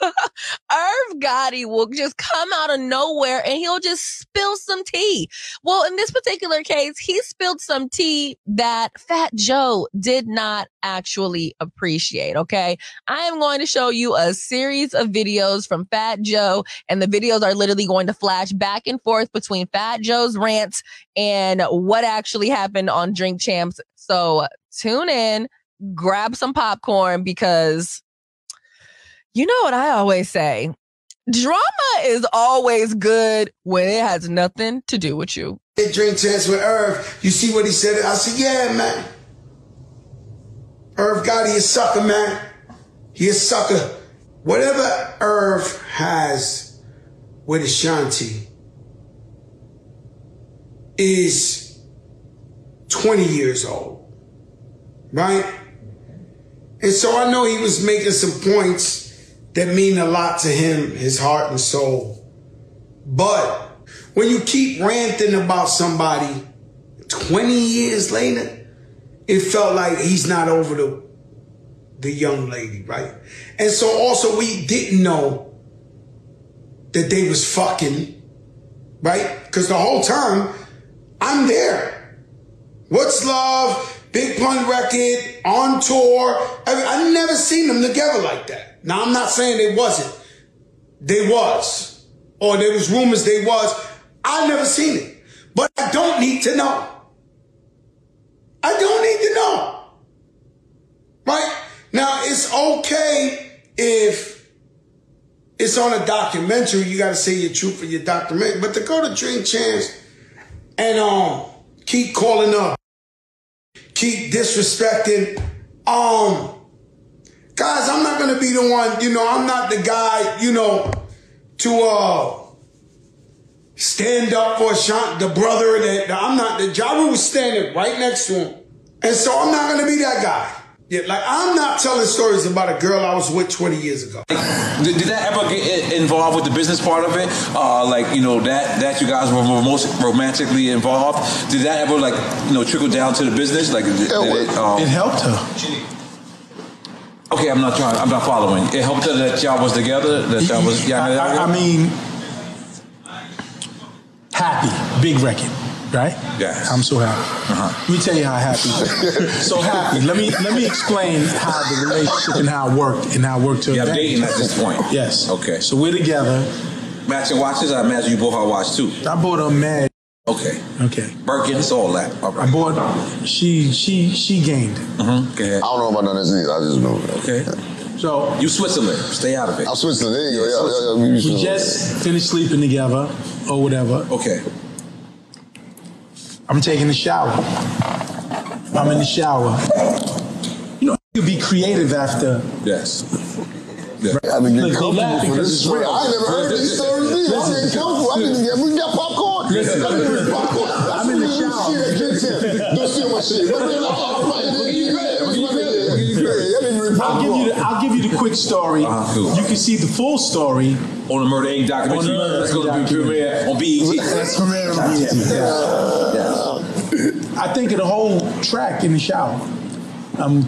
Irv 0.02 1.20
Gotti 1.20 1.66
will 1.66 1.86
just 1.86 2.16
come 2.16 2.48
out 2.54 2.72
of 2.72 2.80
nowhere 2.80 3.42
and 3.44 3.54
he'll 3.58 3.80
just 3.80 4.20
spill 4.20 4.56
some 4.56 4.84
tea. 4.84 5.28
Well, 5.62 5.84
in 5.86 5.96
this 5.96 6.10
particular 6.10 6.62
case, 6.62 6.98
he 6.98 7.20
spilled 7.22 7.60
some 7.60 7.88
tea 7.88 8.36
that 8.46 8.98
Fat 8.98 9.34
Joe 9.34 9.88
did 9.98 10.28
not 10.28 10.68
actually 10.82 11.54
appreciate. 11.60 12.36
Okay. 12.36 12.76
I 13.08 13.18
am 13.20 13.38
going 13.38 13.60
to 13.60 13.66
show 13.66 13.88
you 13.90 14.16
a 14.16 14.34
series 14.34 14.94
of 14.94 15.08
videos 15.08 15.66
from 15.66 15.86
Fat 15.86 16.22
Joe 16.22 16.64
and 16.88 17.02
the 17.02 17.06
videos 17.06 17.42
are 17.42 17.54
literally 17.54 17.86
going 17.86 18.06
to 18.06 18.14
flash 18.14 18.52
back 18.52 18.86
and 18.86 19.00
forth 19.02 19.32
between 19.32 19.66
Fat 19.68 20.00
Joe's 20.00 20.36
rants 20.36 20.82
and 21.16 21.62
what 21.70 22.04
actually 22.04 22.48
happened 22.48 22.90
on 22.90 23.12
Drink 23.12 23.40
Champs. 23.40 23.80
So 23.96 24.46
tune 24.72 25.08
in 25.08 25.48
grab 25.94 26.36
some 26.36 26.52
popcorn 26.52 27.22
because 27.22 28.02
you 29.34 29.46
know 29.46 29.60
what 29.62 29.74
I 29.74 29.90
always 29.90 30.28
say 30.28 30.72
drama 31.30 31.60
is 32.02 32.26
always 32.32 32.94
good 32.94 33.52
when 33.62 33.88
it 33.88 34.02
has 34.02 34.28
nothing 34.28 34.82
to 34.88 34.98
do 34.98 35.16
with 35.16 35.36
you. 35.36 35.60
Hey, 35.76 35.92
Drink 35.92 36.18
Champs 36.18 36.48
with 36.48 36.60
Irv. 36.60 37.18
You 37.22 37.30
see 37.30 37.54
what 37.54 37.64
he 37.64 37.72
said? 37.72 38.04
I 38.04 38.14
said, 38.14 38.38
yeah, 38.38 38.76
man. 38.76 39.04
Irv 40.96 41.24
Gotti 41.24 41.54
is 41.54 41.68
sucker, 41.68 42.02
man. 42.02 42.40
He 43.14 43.28
a 43.28 43.32
sucker. 43.32 43.96
Whatever 44.42 45.14
Irv 45.20 45.82
has 45.88 46.80
with 47.46 47.62
Ashanti 47.62 48.48
is 50.96 51.78
20 52.88 53.24
years 53.24 53.64
old, 53.64 54.12
right? 55.12 55.59
And 56.82 56.92
so 56.92 57.18
I 57.18 57.30
know 57.30 57.44
he 57.44 57.58
was 57.58 57.84
making 57.84 58.12
some 58.12 58.40
points 58.52 59.34
that 59.54 59.74
mean 59.74 59.98
a 59.98 60.06
lot 60.06 60.40
to 60.40 60.48
him, 60.48 60.92
his 60.92 61.18
heart 61.18 61.50
and 61.50 61.60
soul. 61.60 62.24
But 63.04 63.70
when 64.14 64.28
you 64.30 64.40
keep 64.40 64.80
ranting 64.80 65.34
about 65.34 65.66
somebody 65.66 66.46
20 67.08 67.52
years 67.52 68.12
later, 68.12 68.66
it 69.26 69.40
felt 69.40 69.74
like 69.74 69.98
he's 69.98 70.28
not 70.28 70.48
over 70.48 70.74
the, 70.74 71.02
the 71.98 72.10
young 72.10 72.48
lady, 72.48 72.82
right? 72.82 73.12
And 73.58 73.70
so 73.70 73.86
also 73.98 74.38
we 74.38 74.66
didn't 74.66 75.02
know 75.02 75.54
that 76.92 77.10
they 77.10 77.28
was 77.28 77.54
fucking, 77.54 78.22
right? 79.02 79.38
Because 79.44 79.68
the 79.68 79.76
whole 79.76 80.02
time 80.02 80.54
I'm 81.20 81.46
there. 81.46 82.18
What's 82.88 83.24
love? 83.24 83.99
Big 84.12 84.38
Pun 84.38 84.68
record, 84.68 85.40
on 85.44 85.80
tour. 85.80 86.60
I, 86.66 86.74
mean, 86.74 86.84
I 86.86 87.10
never 87.12 87.34
seen 87.34 87.68
them 87.68 87.82
together 87.82 88.22
like 88.22 88.48
that. 88.48 88.84
Now 88.84 89.04
I'm 89.04 89.12
not 89.12 89.28
saying 89.28 89.58
they 89.58 89.76
wasn't. 89.76 90.18
They 91.00 91.28
was. 91.28 92.06
Or 92.40 92.56
there 92.56 92.72
was 92.72 92.90
rumors 92.90 93.24
they 93.24 93.44
was. 93.44 93.88
I 94.24 94.48
never 94.48 94.64
seen 94.64 94.96
it. 94.96 95.22
But 95.54 95.70
I 95.78 95.90
don't 95.92 96.20
need 96.20 96.42
to 96.42 96.56
know. 96.56 96.88
I 98.62 98.78
don't 98.78 99.02
need 99.02 99.28
to 99.28 99.34
know. 99.34 99.84
Right? 101.26 101.62
Now 101.92 102.20
it's 102.24 102.52
okay 102.52 103.60
if 103.76 104.48
it's 105.58 105.76
on 105.78 106.00
a 106.00 106.04
documentary, 106.06 106.82
you 106.82 106.98
gotta 106.98 107.14
say 107.14 107.34
your 107.34 107.52
truth 107.52 107.78
for 107.78 107.84
your 107.84 108.02
documentary. 108.02 108.60
But 108.60 108.74
to 108.74 108.80
go 108.80 109.06
to 109.06 109.14
Drink 109.14 109.46
Champs 109.46 110.02
and 110.78 110.98
um 110.98 111.46
keep 111.86 112.14
calling 112.14 112.54
up 112.54 112.79
keep 114.00 114.32
disrespecting. 114.32 115.38
Um, 115.86 116.54
guys, 117.54 117.86
I'm 117.90 118.02
not 118.02 118.18
gonna 118.18 118.40
be 118.40 118.50
the 118.52 118.70
one, 118.70 118.98
you 119.02 119.12
know, 119.12 119.28
I'm 119.28 119.46
not 119.46 119.70
the 119.70 119.82
guy, 119.82 120.40
you 120.40 120.52
know, 120.52 120.90
to 121.58 121.80
uh 121.82 122.46
stand 123.76 124.32
up 124.32 124.56
for 124.58 124.74
Sean, 124.74 125.18
the 125.18 125.28
brother 125.28 125.80
that 125.80 126.10
I'm 126.10 126.38
not 126.38 126.58
the 126.58 126.68
Ja 126.68 127.06
was 127.10 127.22
standing 127.22 127.74
right 127.74 127.98
next 127.98 128.26
to 128.28 128.32
him. 128.32 128.54
And 129.02 129.14
so 129.14 129.38
I'm 129.38 129.52
not 129.52 129.70
gonna 129.70 129.86
be 129.86 129.96
that 129.96 130.22
guy. 130.22 130.59
Yeah, 130.90 131.02
like 131.06 131.22
I'm 131.24 131.54
not 131.54 131.78
telling 131.78 132.04
stories 132.04 132.46
about 132.46 132.76
a 132.76 132.80
girl 132.84 133.04
I 133.04 133.14
was 133.14 133.30
with 133.30 133.48
20 133.48 133.80
years 133.80 134.02
ago. 134.02 134.24
Did, 134.26 134.98
did 134.98 135.06
that 135.06 135.30
ever 135.30 135.48
get 135.48 135.92
involved 135.92 136.34
with 136.34 136.44
the 136.46 136.50
business 136.50 136.84
part 136.84 137.04
of 137.04 137.16
it? 137.16 137.28
Uh, 137.54 137.88
like 137.88 138.12
you 138.12 138.20
know 138.20 138.40
that 138.40 138.80
that 138.80 139.00
you 139.00 139.06
guys 139.06 139.32
were 139.32 139.44
most 139.44 140.02
romantically 140.02 140.68
involved. 140.70 141.20
Did 141.52 141.60
that 141.62 141.86
ever 141.86 141.96
like 141.96 142.14
you 142.48 142.54
know 142.54 142.64
trickle 142.64 142.88
down 142.88 143.14
to 143.14 143.24
the 143.24 143.36
business? 143.36 143.72
Like 143.72 143.84
did, 143.84 144.10
it, 144.10 144.48
um, 144.56 144.82
it 144.82 144.88
helped 144.88 145.20
her. 145.20 145.38
Okay, 147.30 147.48
I'm 147.48 147.60
not 147.60 147.76
trying. 147.76 147.96
I'm 147.96 148.10
not 148.10 148.24
following. 148.24 148.64
It 148.74 148.82
helped 148.82 149.04
her 149.04 149.16
that 149.16 149.40
y'all 149.44 149.62
was 149.62 149.72
together. 149.72 150.26
That 150.26 150.42
y'all 150.48 150.66
was. 150.66 150.88
Y'all 150.88 151.02
I, 151.02 151.14
I, 151.14 151.44
I 151.44 151.52
mean, 151.52 151.88
happy, 154.32 155.00
big 155.00 155.20
record 155.20 155.59
right? 155.92 156.12
Yes. 156.38 156.70
I'm 156.70 156.82
so 156.82 156.98
happy. 156.98 157.20
Uh-huh. 157.52 157.84
Let 157.88 157.98
me 157.98 158.04
tell 158.04 158.16
you 158.16 158.24
how 158.24 158.36
happy. 158.36 158.58
so 159.42 159.60
happy. 159.60 160.00
Let 160.00 160.16
me 160.16 160.30
let 160.30 160.54
me 160.54 160.66
explain 160.66 161.20
how 161.26 161.62
the 161.70 161.86
relationship 161.86 162.36
and 162.36 162.48
how 162.48 162.70
it 162.70 162.74
worked 162.78 163.14
and 163.14 163.24
how 163.24 163.40
it 163.40 163.44
worked 163.44 163.62
to. 163.64 163.74
Yeah, 163.74 163.86
dating 163.86 164.22
at 164.22 164.34
this 164.36 164.60
point. 164.60 164.80
Yes. 164.90 165.30
Okay. 165.30 165.60
So 165.60 165.76
we're 165.76 165.96
together. 165.96 166.40
Matching 167.08 167.38
watches. 167.38 167.72
I 167.72 167.80
imagine 167.84 168.12
you 168.12 168.18
bought 168.18 168.40
her 168.40 168.48
watch 168.48 168.76
too. 168.76 168.92
I 169.08 169.20
bought 169.20 169.38
her 169.40 169.50
mad. 169.50 169.90
Okay. 170.28 170.60
Okay. 170.82 171.08
Birkins, 171.24 171.72
all 171.72 171.92
that. 171.92 172.22
All 172.22 172.30
right. 172.32 172.48
I 172.48 172.52
bought. 172.52 173.26
She 173.26 173.72
she 173.72 174.10
she 174.10 174.40
gained. 174.40 174.76
Mm-hmm. 174.76 175.32
Okay. 175.32 175.56
I 175.56 175.60
don't 175.60 175.78
know 175.80 175.90
about 175.90 176.04
none 176.04 176.16
of 176.16 176.24
this 176.24 176.32
either. 176.32 176.52
I 176.52 176.60
just 176.60 176.80
know. 176.80 177.00
Okay. 177.20 177.44
So 177.98 178.38
you 178.40 178.48
Switzerland, 178.48 178.98
stay 178.98 179.36
out 179.36 179.48
of 179.48 179.60
it. 179.60 179.68
I'm 179.68 179.74
Switzerland. 179.74 180.16
There 180.16 180.30
you 180.30 180.38
go. 180.38 180.46
Yeah, 180.46 181.04
yeah, 181.04 181.06
yeah. 181.06 181.34
We 181.36 181.42
just 181.42 182.02
finished 182.02 182.30
sleeping 182.30 182.60
together 182.60 183.10
or 183.50 183.62
whatever. 183.62 184.06
Okay. 184.10 184.40
I'm 186.50 186.60
taking 186.60 186.88
a 186.88 186.92
shower. 186.92 187.30
I'm 188.74 188.90
in 188.90 188.98
the 188.98 189.04
shower. 189.04 189.56
You 190.80 190.88
know, 190.88 190.96
you 191.14 191.22
could 191.22 191.26
be 191.26 191.38
creative 191.40 191.92
after. 191.92 192.42
Yes. 192.64 193.06
Yeah. 194.00 194.18
I 194.32 194.40
mean, 194.40 194.56
you're 194.56 194.74
comfortable 194.74 195.20
for 195.20 195.36
this 195.36 195.62
story. 195.62 195.84
I 195.86 196.10
never 196.10 196.26
heard 196.26 196.50
these 196.50 196.74
stories 196.74 197.12
either. 197.12 197.36
I'm 197.36 197.52
getting 197.54 197.70
comfortable. 197.70 198.10
I 198.10 198.18
didn't 198.18 198.42
get, 198.42 198.58
we 198.58 198.74
got 198.74 198.98
popcorn. 198.98 199.52
Listen, 199.52 199.86
I 199.86 199.90
didn't 199.96 200.26
get 200.26 200.34
popcorn. 200.34 200.70
I'm 200.74 201.10
in 201.10 201.20
the 201.20 201.30
shower. 201.38 201.70
Don't 202.74 202.88
steal 202.88 203.14
my 203.14 203.20
shit. 203.20 203.46
I'll 207.00 207.22
give 207.22 207.36
you 207.36 207.44
the 207.54 207.60
I'll 207.62 207.80
give 207.80 207.94
you 207.94 208.10
the 208.10 208.16
quick 208.16 208.34
story. 208.34 208.84
Uh-huh. 208.84 209.36
You 209.40 209.46
can 209.46 209.54
see 209.54 209.76
the 209.76 209.86
full 209.86 210.18
story 210.18 210.76
on 211.10 211.24
the 211.24 211.28
Murder 211.28 211.48
Inc. 211.48 211.66
documentary. 211.66 212.16
Let's 212.16 212.52
go 212.54 212.64
to 212.64 212.70
premiere 212.86 213.48
on 213.48 213.58
BET. 213.58 213.96
That's 213.96 214.38
premiere 214.38 214.70
on 214.70 214.76
BET. 214.76 215.12
Yeah. 215.12 216.14
yeah. 216.14 217.42
I 217.42 217.52
think 217.52 217.72
of 217.72 217.78
the 217.78 217.84
whole 217.84 218.20
track 218.42 218.84
in 218.84 218.92
the 218.92 218.98
shower. 218.98 219.34
Um, 220.18 220.46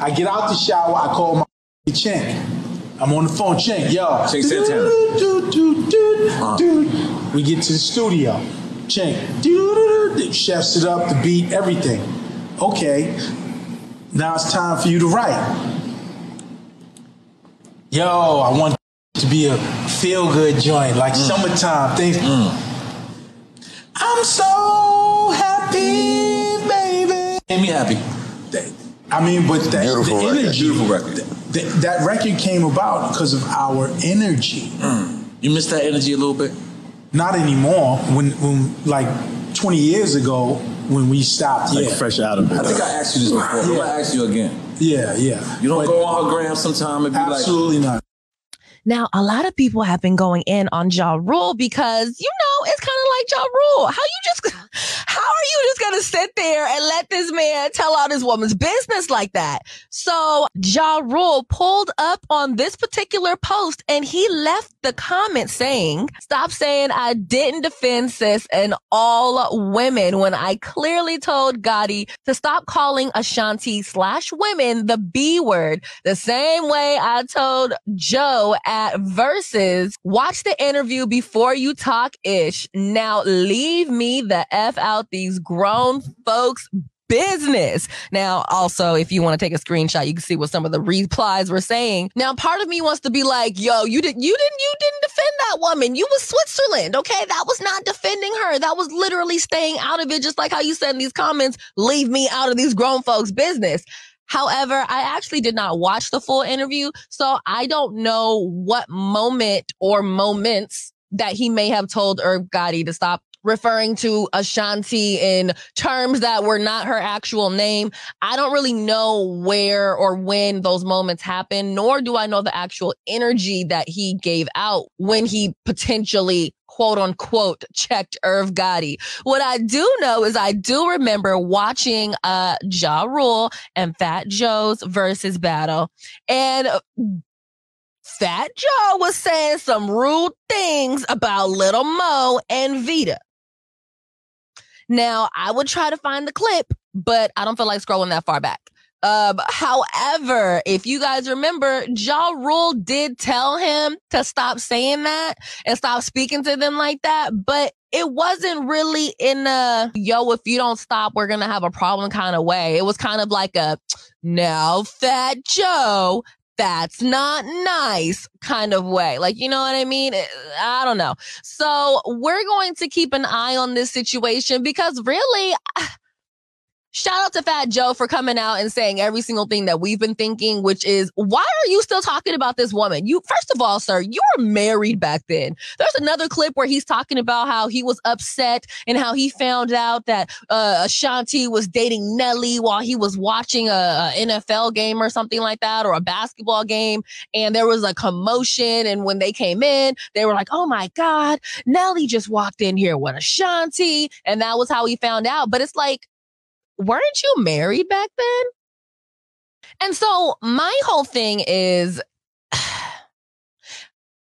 I 0.00 0.10
get 0.10 0.26
out 0.26 0.48
the 0.48 0.54
shower. 0.54 0.94
I 0.94 1.12
call 1.14 1.34
my 1.36 1.44
Chink. 1.88 2.44
I'm 3.00 3.12
on 3.12 3.24
the 3.24 3.32
phone. 3.32 3.56
Chink, 3.56 3.92
yo. 3.92 4.06
Chink 4.26 4.44
Santana. 4.44 4.82
Uh-huh. 6.44 7.32
We 7.34 7.42
get 7.42 7.62
to 7.62 7.72
the 7.72 7.78
studio. 7.78 8.40
Chink. 8.86 9.16
Chefs 10.32 10.76
it 10.76 10.84
up, 10.84 11.08
the 11.08 11.20
beat, 11.22 11.52
everything. 11.52 12.00
Okay. 12.60 13.16
Now 14.14 14.34
it's 14.34 14.52
time 14.52 14.80
for 14.80 14.88
you 14.88 14.98
to 14.98 15.08
write. 15.08 15.32
Yo, 17.90 18.04
I 18.04 18.58
want 18.58 18.76
to 19.14 19.26
be 19.26 19.46
a 19.46 19.56
feel 19.88 20.30
good 20.30 20.60
joint, 20.60 20.96
like 20.96 21.14
mm. 21.14 21.16
summertime 21.16 21.96
things. 21.96 22.18
Mm. 22.18 22.50
I'm 23.96 24.24
so 24.24 25.30
happy, 25.34 26.58
baby. 26.68 27.38
Made 27.48 27.62
me 27.62 27.68
happy. 27.68 27.98
I 29.10 29.24
mean, 29.24 29.46
but 29.46 29.60
that, 29.70 29.82
Beautiful 29.82 30.18
the 30.18 30.26
record. 30.26 30.38
energy, 30.38 30.60
Beautiful 30.60 30.86
record. 30.86 31.16
that, 31.52 31.82
that 31.82 32.06
record 32.06 32.38
came 32.38 32.64
about 32.64 33.12
because 33.12 33.34
of 33.34 33.44
our 33.44 33.88
energy. 34.02 34.68
Mm. 34.80 35.24
You 35.40 35.50
miss 35.50 35.66
that 35.70 35.84
energy 35.84 36.12
a 36.12 36.16
little 36.16 36.34
bit? 36.34 36.50
Not 37.12 37.34
anymore. 37.34 37.98
When, 37.98 38.30
when 38.40 38.84
like 38.84 39.06
20 39.62 39.76
years 39.76 40.16
ago, 40.16 40.54
when 40.88 41.08
we 41.08 41.22
stopped, 41.22 41.72
Like 41.72 41.88
yeah. 41.88 41.94
fresh 41.94 42.18
out 42.18 42.38
of 42.38 42.50
it. 42.50 42.58
I 42.58 42.64
think 42.64 42.80
I 42.82 42.90
asked 42.90 43.16
you 43.16 43.22
this 43.22 43.30
before. 43.32 43.60
I'm 43.60 43.68
gonna 43.76 43.90
ask 44.00 44.12
you 44.12 44.24
again. 44.24 44.60
Yeah, 44.78 45.14
yeah. 45.14 45.60
You 45.60 45.68
don't 45.68 45.86
go 45.86 46.04
on 46.04 46.24
her 46.24 46.30
gram 46.30 46.56
sometime 46.56 47.04
and 47.04 47.14
be 47.14 47.20
like, 47.20 47.30
Absolutely 47.30 47.78
not. 47.78 48.02
Now, 48.84 49.08
a 49.12 49.22
lot 49.22 49.46
of 49.46 49.54
people 49.54 49.84
have 49.84 50.00
been 50.00 50.16
going 50.16 50.42
in 50.48 50.68
on 50.72 50.90
Ja 50.90 51.14
Rule 51.14 51.54
because, 51.54 52.18
you 52.18 52.28
know, 52.40 52.51
it's 52.66 52.80
kind 52.80 53.00
of 53.04 53.08
like, 53.18 53.30
Ja 53.30 53.42
Rule, 53.42 53.86
how 53.86 54.02
you 54.02 54.20
just, 54.24 54.46
uh-huh. 54.46 54.66
how 55.06 55.20
are 55.20 55.46
you 55.52 55.68
just 55.68 55.80
gonna 55.80 56.02
sit 56.02 56.36
there 56.36 56.66
and 56.66 56.84
let 56.84 57.10
this 57.10 57.32
man 57.32 57.70
tell 57.72 57.94
all 57.96 58.08
this 58.08 58.22
woman's 58.22 58.54
business 58.54 59.10
like 59.10 59.32
that? 59.32 59.60
So 59.90 60.46
Ja 60.62 61.00
Rule 61.04 61.44
pulled 61.48 61.90
up 61.98 62.20
on 62.30 62.56
this 62.56 62.76
particular 62.76 63.36
post 63.36 63.82
and 63.88 64.04
he 64.04 64.28
left 64.28 64.72
the 64.82 64.92
comment 64.92 65.50
saying, 65.50 66.08
stop 66.20 66.50
saying 66.50 66.90
I 66.92 67.14
didn't 67.14 67.62
defend 67.62 68.10
sis 68.10 68.46
and 68.52 68.74
all 68.90 69.70
women 69.72 70.18
when 70.18 70.34
I 70.34 70.56
clearly 70.56 71.18
told 71.18 71.62
Gotti 71.62 72.10
to 72.26 72.34
stop 72.34 72.66
calling 72.66 73.10
Ashanti 73.14 73.82
slash 73.82 74.32
women 74.32 74.86
the 74.86 74.98
B 74.98 75.40
word 75.40 75.84
the 76.04 76.16
same 76.16 76.68
way 76.68 76.98
I 77.00 77.24
told 77.24 77.72
Joe 77.94 78.56
at 78.66 79.00
Versus, 79.00 79.96
watch 80.04 80.42
the 80.42 80.60
interview 80.62 81.06
before 81.06 81.54
you 81.54 81.74
talk 81.74 82.14
ish. 82.24 82.51
Now 82.74 83.22
leave 83.24 83.88
me 83.88 84.22
the 84.22 84.46
F 84.54 84.78
out 84.78 85.08
these 85.10 85.38
grown 85.38 86.02
folks 86.24 86.68
business. 87.12 87.88
Now, 88.10 88.42
also, 88.48 88.94
if 88.94 89.12
you 89.12 89.20
want 89.20 89.38
to 89.38 89.44
take 89.44 89.52
a 89.52 89.62
screenshot, 89.62 90.06
you 90.06 90.14
can 90.14 90.22
see 90.22 90.34
what 90.34 90.48
some 90.48 90.64
of 90.64 90.72
the 90.72 90.80
replies 90.80 91.50
were 91.50 91.60
saying. 91.60 92.10
Now, 92.16 92.34
part 92.34 92.62
of 92.62 92.68
me 92.68 92.80
wants 92.80 93.00
to 93.00 93.10
be 93.10 93.22
like, 93.22 93.60
yo, 93.60 93.84
you 93.84 94.00
didn't, 94.00 94.22
you 94.22 94.34
didn't, 94.34 94.60
you 94.60 94.74
didn't 94.80 95.02
defend 95.02 95.28
that 95.40 95.58
woman. 95.60 95.94
You 95.94 96.06
was 96.10 96.22
Switzerland. 96.22 96.96
Okay. 96.96 97.24
That 97.28 97.44
was 97.46 97.60
not 97.60 97.84
defending 97.84 98.32
her. 98.32 98.58
That 98.58 98.78
was 98.78 98.90
literally 98.90 99.36
staying 99.36 99.76
out 99.78 100.02
of 100.02 100.10
it. 100.10 100.22
Just 100.22 100.38
like 100.38 100.52
how 100.52 100.60
you 100.60 100.74
said 100.74 100.92
in 100.92 100.98
these 100.98 101.12
comments, 101.12 101.58
leave 101.76 102.08
me 102.08 102.28
out 102.32 102.50
of 102.50 102.56
these 102.56 102.72
grown 102.72 103.02
folks 103.02 103.30
business. 103.30 103.84
However, 104.24 104.74
I 104.74 105.14
actually 105.14 105.42
did 105.42 105.54
not 105.54 105.78
watch 105.78 106.10
the 106.10 106.20
full 106.20 106.40
interview, 106.40 106.90
so 107.10 107.38
I 107.44 107.66
don't 107.66 107.96
know 107.96 108.48
what 108.48 108.88
moment 108.88 109.72
or 109.78 110.02
moments 110.02 110.91
that 111.12 111.32
he 111.32 111.48
may 111.48 111.68
have 111.68 111.88
told 111.88 112.20
Irv 112.22 112.44
Gotti 112.44 112.84
to 112.86 112.92
stop 112.92 113.22
referring 113.44 113.96
to 113.96 114.28
Ashanti 114.32 115.18
in 115.18 115.52
terms 115.74 116.20
that 116.20 116.44
were 116.44 116.58
not 116.58 116.86
her 116.86 116.98
actual 116.98 117.50
name. 117.50 117.90
I 118.20 118.36
don't 118.36 118.52
really 118.52 118.72
know 118.72 119.22
where 119.44 119.96
or 119.96 120.14
when 120.14 120.62
those 120.62 120.84
moments 120.84 121.22
happen, 121.22 121.74
nor 121.74 122.00
do 122.00 122.16
I 122.16 122.26
know 122.26 122.42
the 122.42 122.54
actual 122.56 122.94
energy 123.06 123.64
that 123.64 123.88
he 123.88 124.14
gave 124.14 124.48
out 124.54 124.86
when 124.98 125.26
he 125.26 125.54
potentially 125.64 126.54
quote 126.68 126.98
unquote 126.98 127.64
checked 127.74 128.16
Irv 128.22 128.52
Gotti. 128.52 128.96
What 129.24 129.42
I 129.42 129.58
do 129.58 129.96
know 130.00 130.24
is 130.24 130.36
I 130.36 130.52
do 130.52 130.88
remember 130.88 131.38
watching 131.38 132.14
uh 132.24 132.56
Ja 132.62 133.02
Rule 133.02 133.50
and 133.76 133.96
Fat 133.98 134.28
Joe's 134.28 134.82
versus 134.82 135.36
battle. 135.36 135.90
And 136.28 136.68
Fat 138.18 138.50
Joe 138.56 138.96
was 138.98 139.14
saying 139.14 139.58
some 139.58 139.90
rude 139.90 140.32
things 140.48 141.04
about 141.08 141.50
Little 141.50 141.84
Mo 141.84 142.40
and 142.48 142.84
Vita. 142.84 143.18
Now, 144.88 145.28
I 145.34 145.50
would 145.50 145.66
try 145.66 145.90
to 145.90 145.96
find 145.96 146.28
the 146.28 146.32
clip, 146.32 146.72
but 146.94 147.32
I 147.36 147.44
don't 147.44 147.56
feel 147.56 147.66
like 147.66 147.80
scrolling 147.80 148.10
that 148.10 148.26
far 148.26 148.40
back. 148.40 148.60
Um, 149.02 149.40
however, 149.48 150.62
if 150.64 150.86
you 150.86 151.00
guys 151.00 151.28
remember, 151.28 151.84
Ja 151.88 152.30
Rule 152.30 152.74
did 152.74 153.18
tell 153.18 153.56
him 153.56 153.96
to 154.10 154.22
stop 154.22 154.60
saying 154.60 155.02
that 155.02 155.34
and 155.66 155.76
stop 155.76 156.02
speaking 156.02 156.44
to 156.44 156.56
them 156.56 156.76
like 156.76 157.02
that, 157.02 157.30
but 157.44 157.72
it 157.90 158.12
wasn't 158.12 158.68
really 158.68 159.12
in 159.18 159.46
a, 159.46 159.90
yo, 159.94 160.30
if 160.30 160.40
you 160.44 160.56
don't 160.56 160.78
stop, 160.78 161.14
we're 161.14 161.26
to 161.40 161.46
have 161.46 161.64
a 161.64 161.70
problem 161.70 162.10
kind 162.10 162.36
of 162.36 162.44
way. 162.44 162.76
It 162.76 162.84
was 162.84 162.96
kind 162.96 163.20
of 163.20 163.30
like 163.30 163.56
a, 163.56 163.76
now 164.22 164.84
Fat 164.84 165.38
Joe, 165.44 166.22
that's 166.62 167.02
not 167.02 167.44
nice 167.44 168.28
kind 168.40 168.72
of 168.72 168.84
way. 168.84 169.18
Like, 169.18 169.36
you 169.36 169.48
know 169.48 169.58
what 169.58 169.74
I 169.74 169.84
mean? 169.84 170.14
Eh, 170.14 170.24
I 170.60 170.84
don't 170.84 170.96
know. 170.96 171.16
So 171.42 172.00
we're 172.06 172.44
going 172.44 172.76
to 172.76 172.86
keep 172.86 173.12
an 173.12 173.24
eye 173.24 173.56
on 173.56 173.74
this 173.74 173.90
situation 173.90 174.62
because 174.62 175.02
really, 175.04 175.56
Shout 176.94 177.24
out 177.24 177.32
to 177.32 177.42
Fat 177.42 177.70
Joe 177.70 177.94
for 177.94 178.06
coming 178.06 178.36
out 178.36 178.56
and 178.56 178.70
saying 178.70 179.00
every 179.00 179.22
single 179.22 179.46
thing 179.46 179.64
that 179.64 179.80
we've 179.80 179.98
been 179.98 180.14
thinking, 180.14 180.62
which 180.62 180.84
is, 180.84 181.10
why 181.14 181.40
are 181.40 181.70
you 181.70 181.80
still 181.80 182.02
talking 182.02 182.34
about 182.34 182.58
this 182.58 182.70
woman? 182.70 183.06
You, 183.06 183.22
first 183.26 183.50
of 183.54 183.62
all, 183.62 183.80
sir, 183.80 184.00
you 184.00 184.20
were 184.36 184.44
married 184.44 185.00
back 185.00 185.22
then. 185.26 185.56
There's 185.78 185.94
another 185.94 186.28
clip 186.28 186.52
where 186.54 186.66
he's 186.66 186.84
talking 186.84 187.16
about 187.16 187.48
how 187.48 187.68
he 187.68 187.82
was 187.82 187.98
upset 188.04 188.66
and 188.86 188.98
how 188.98 189.14
he 189.14 189.30
found 189.30 189.72
out 189.72 190.04
that, 190.04 190.30
uh, 190.50 190.82
Ashanti 190.84 191.48
was 191.48 191.66
dating 191.66 192.14
Nelly 192.14 192.58
while 192.58 192.80
he 192.80 192.94
was 192.94 193.16
watching 193.16 193.70
a, 193.70 193.72
a 193.72 194.26
NFL 194.26 194.74
game 194.74 195.02
or 195.02 195.08
something 195.08 195.40
like 195.40 195.60
that, 195.60 195.86
or 195.86 195.94
a 195.94 196.00
basketball 196.00 196.64
game. 196.64 197.02
And 197.32 197.54
there 197.54 197.66
was 197.66 197.84
a 197.84 197.94
commotion. 197.94 198.86
And 198.86 199.04
when 199.06 199.18
they 199.18 199.32
came 199.32 199.62
in, 199.62 199.94
they 200.14 200.26
were 200.26 200.34
like, 200.34 200.48
Oh 200.50 200.66
my 200.66 200.90
God, 200.94 201.38
Nelly 201.64 202.06
just 202.06 202.28
walked 202.28 202.60
in 202.60 202.76
here 202.76 202.98
with 202.98 203.16
Ashanti. 203.16 204.10
And 204.26 204.42
that 204.42 204.58
was 204.58 204.68
how 204.68 204.84
he 204.84 204.96
found 204.96 205.26
out. 205.26 205.50
But 205.50 205.62
it's 205.62 205.74
like, 205.74 206.06
weren't 206.86 207.22
you 207.22 207.42
married 207.42 207.88
back 207.88 208.10
then? 208.16 208.44
And 209.82 209.94
so 209.94 210.36
my 210.42 210.78
whole 210.84 211.04
thing 211.04 211.40
is 211.40 212.00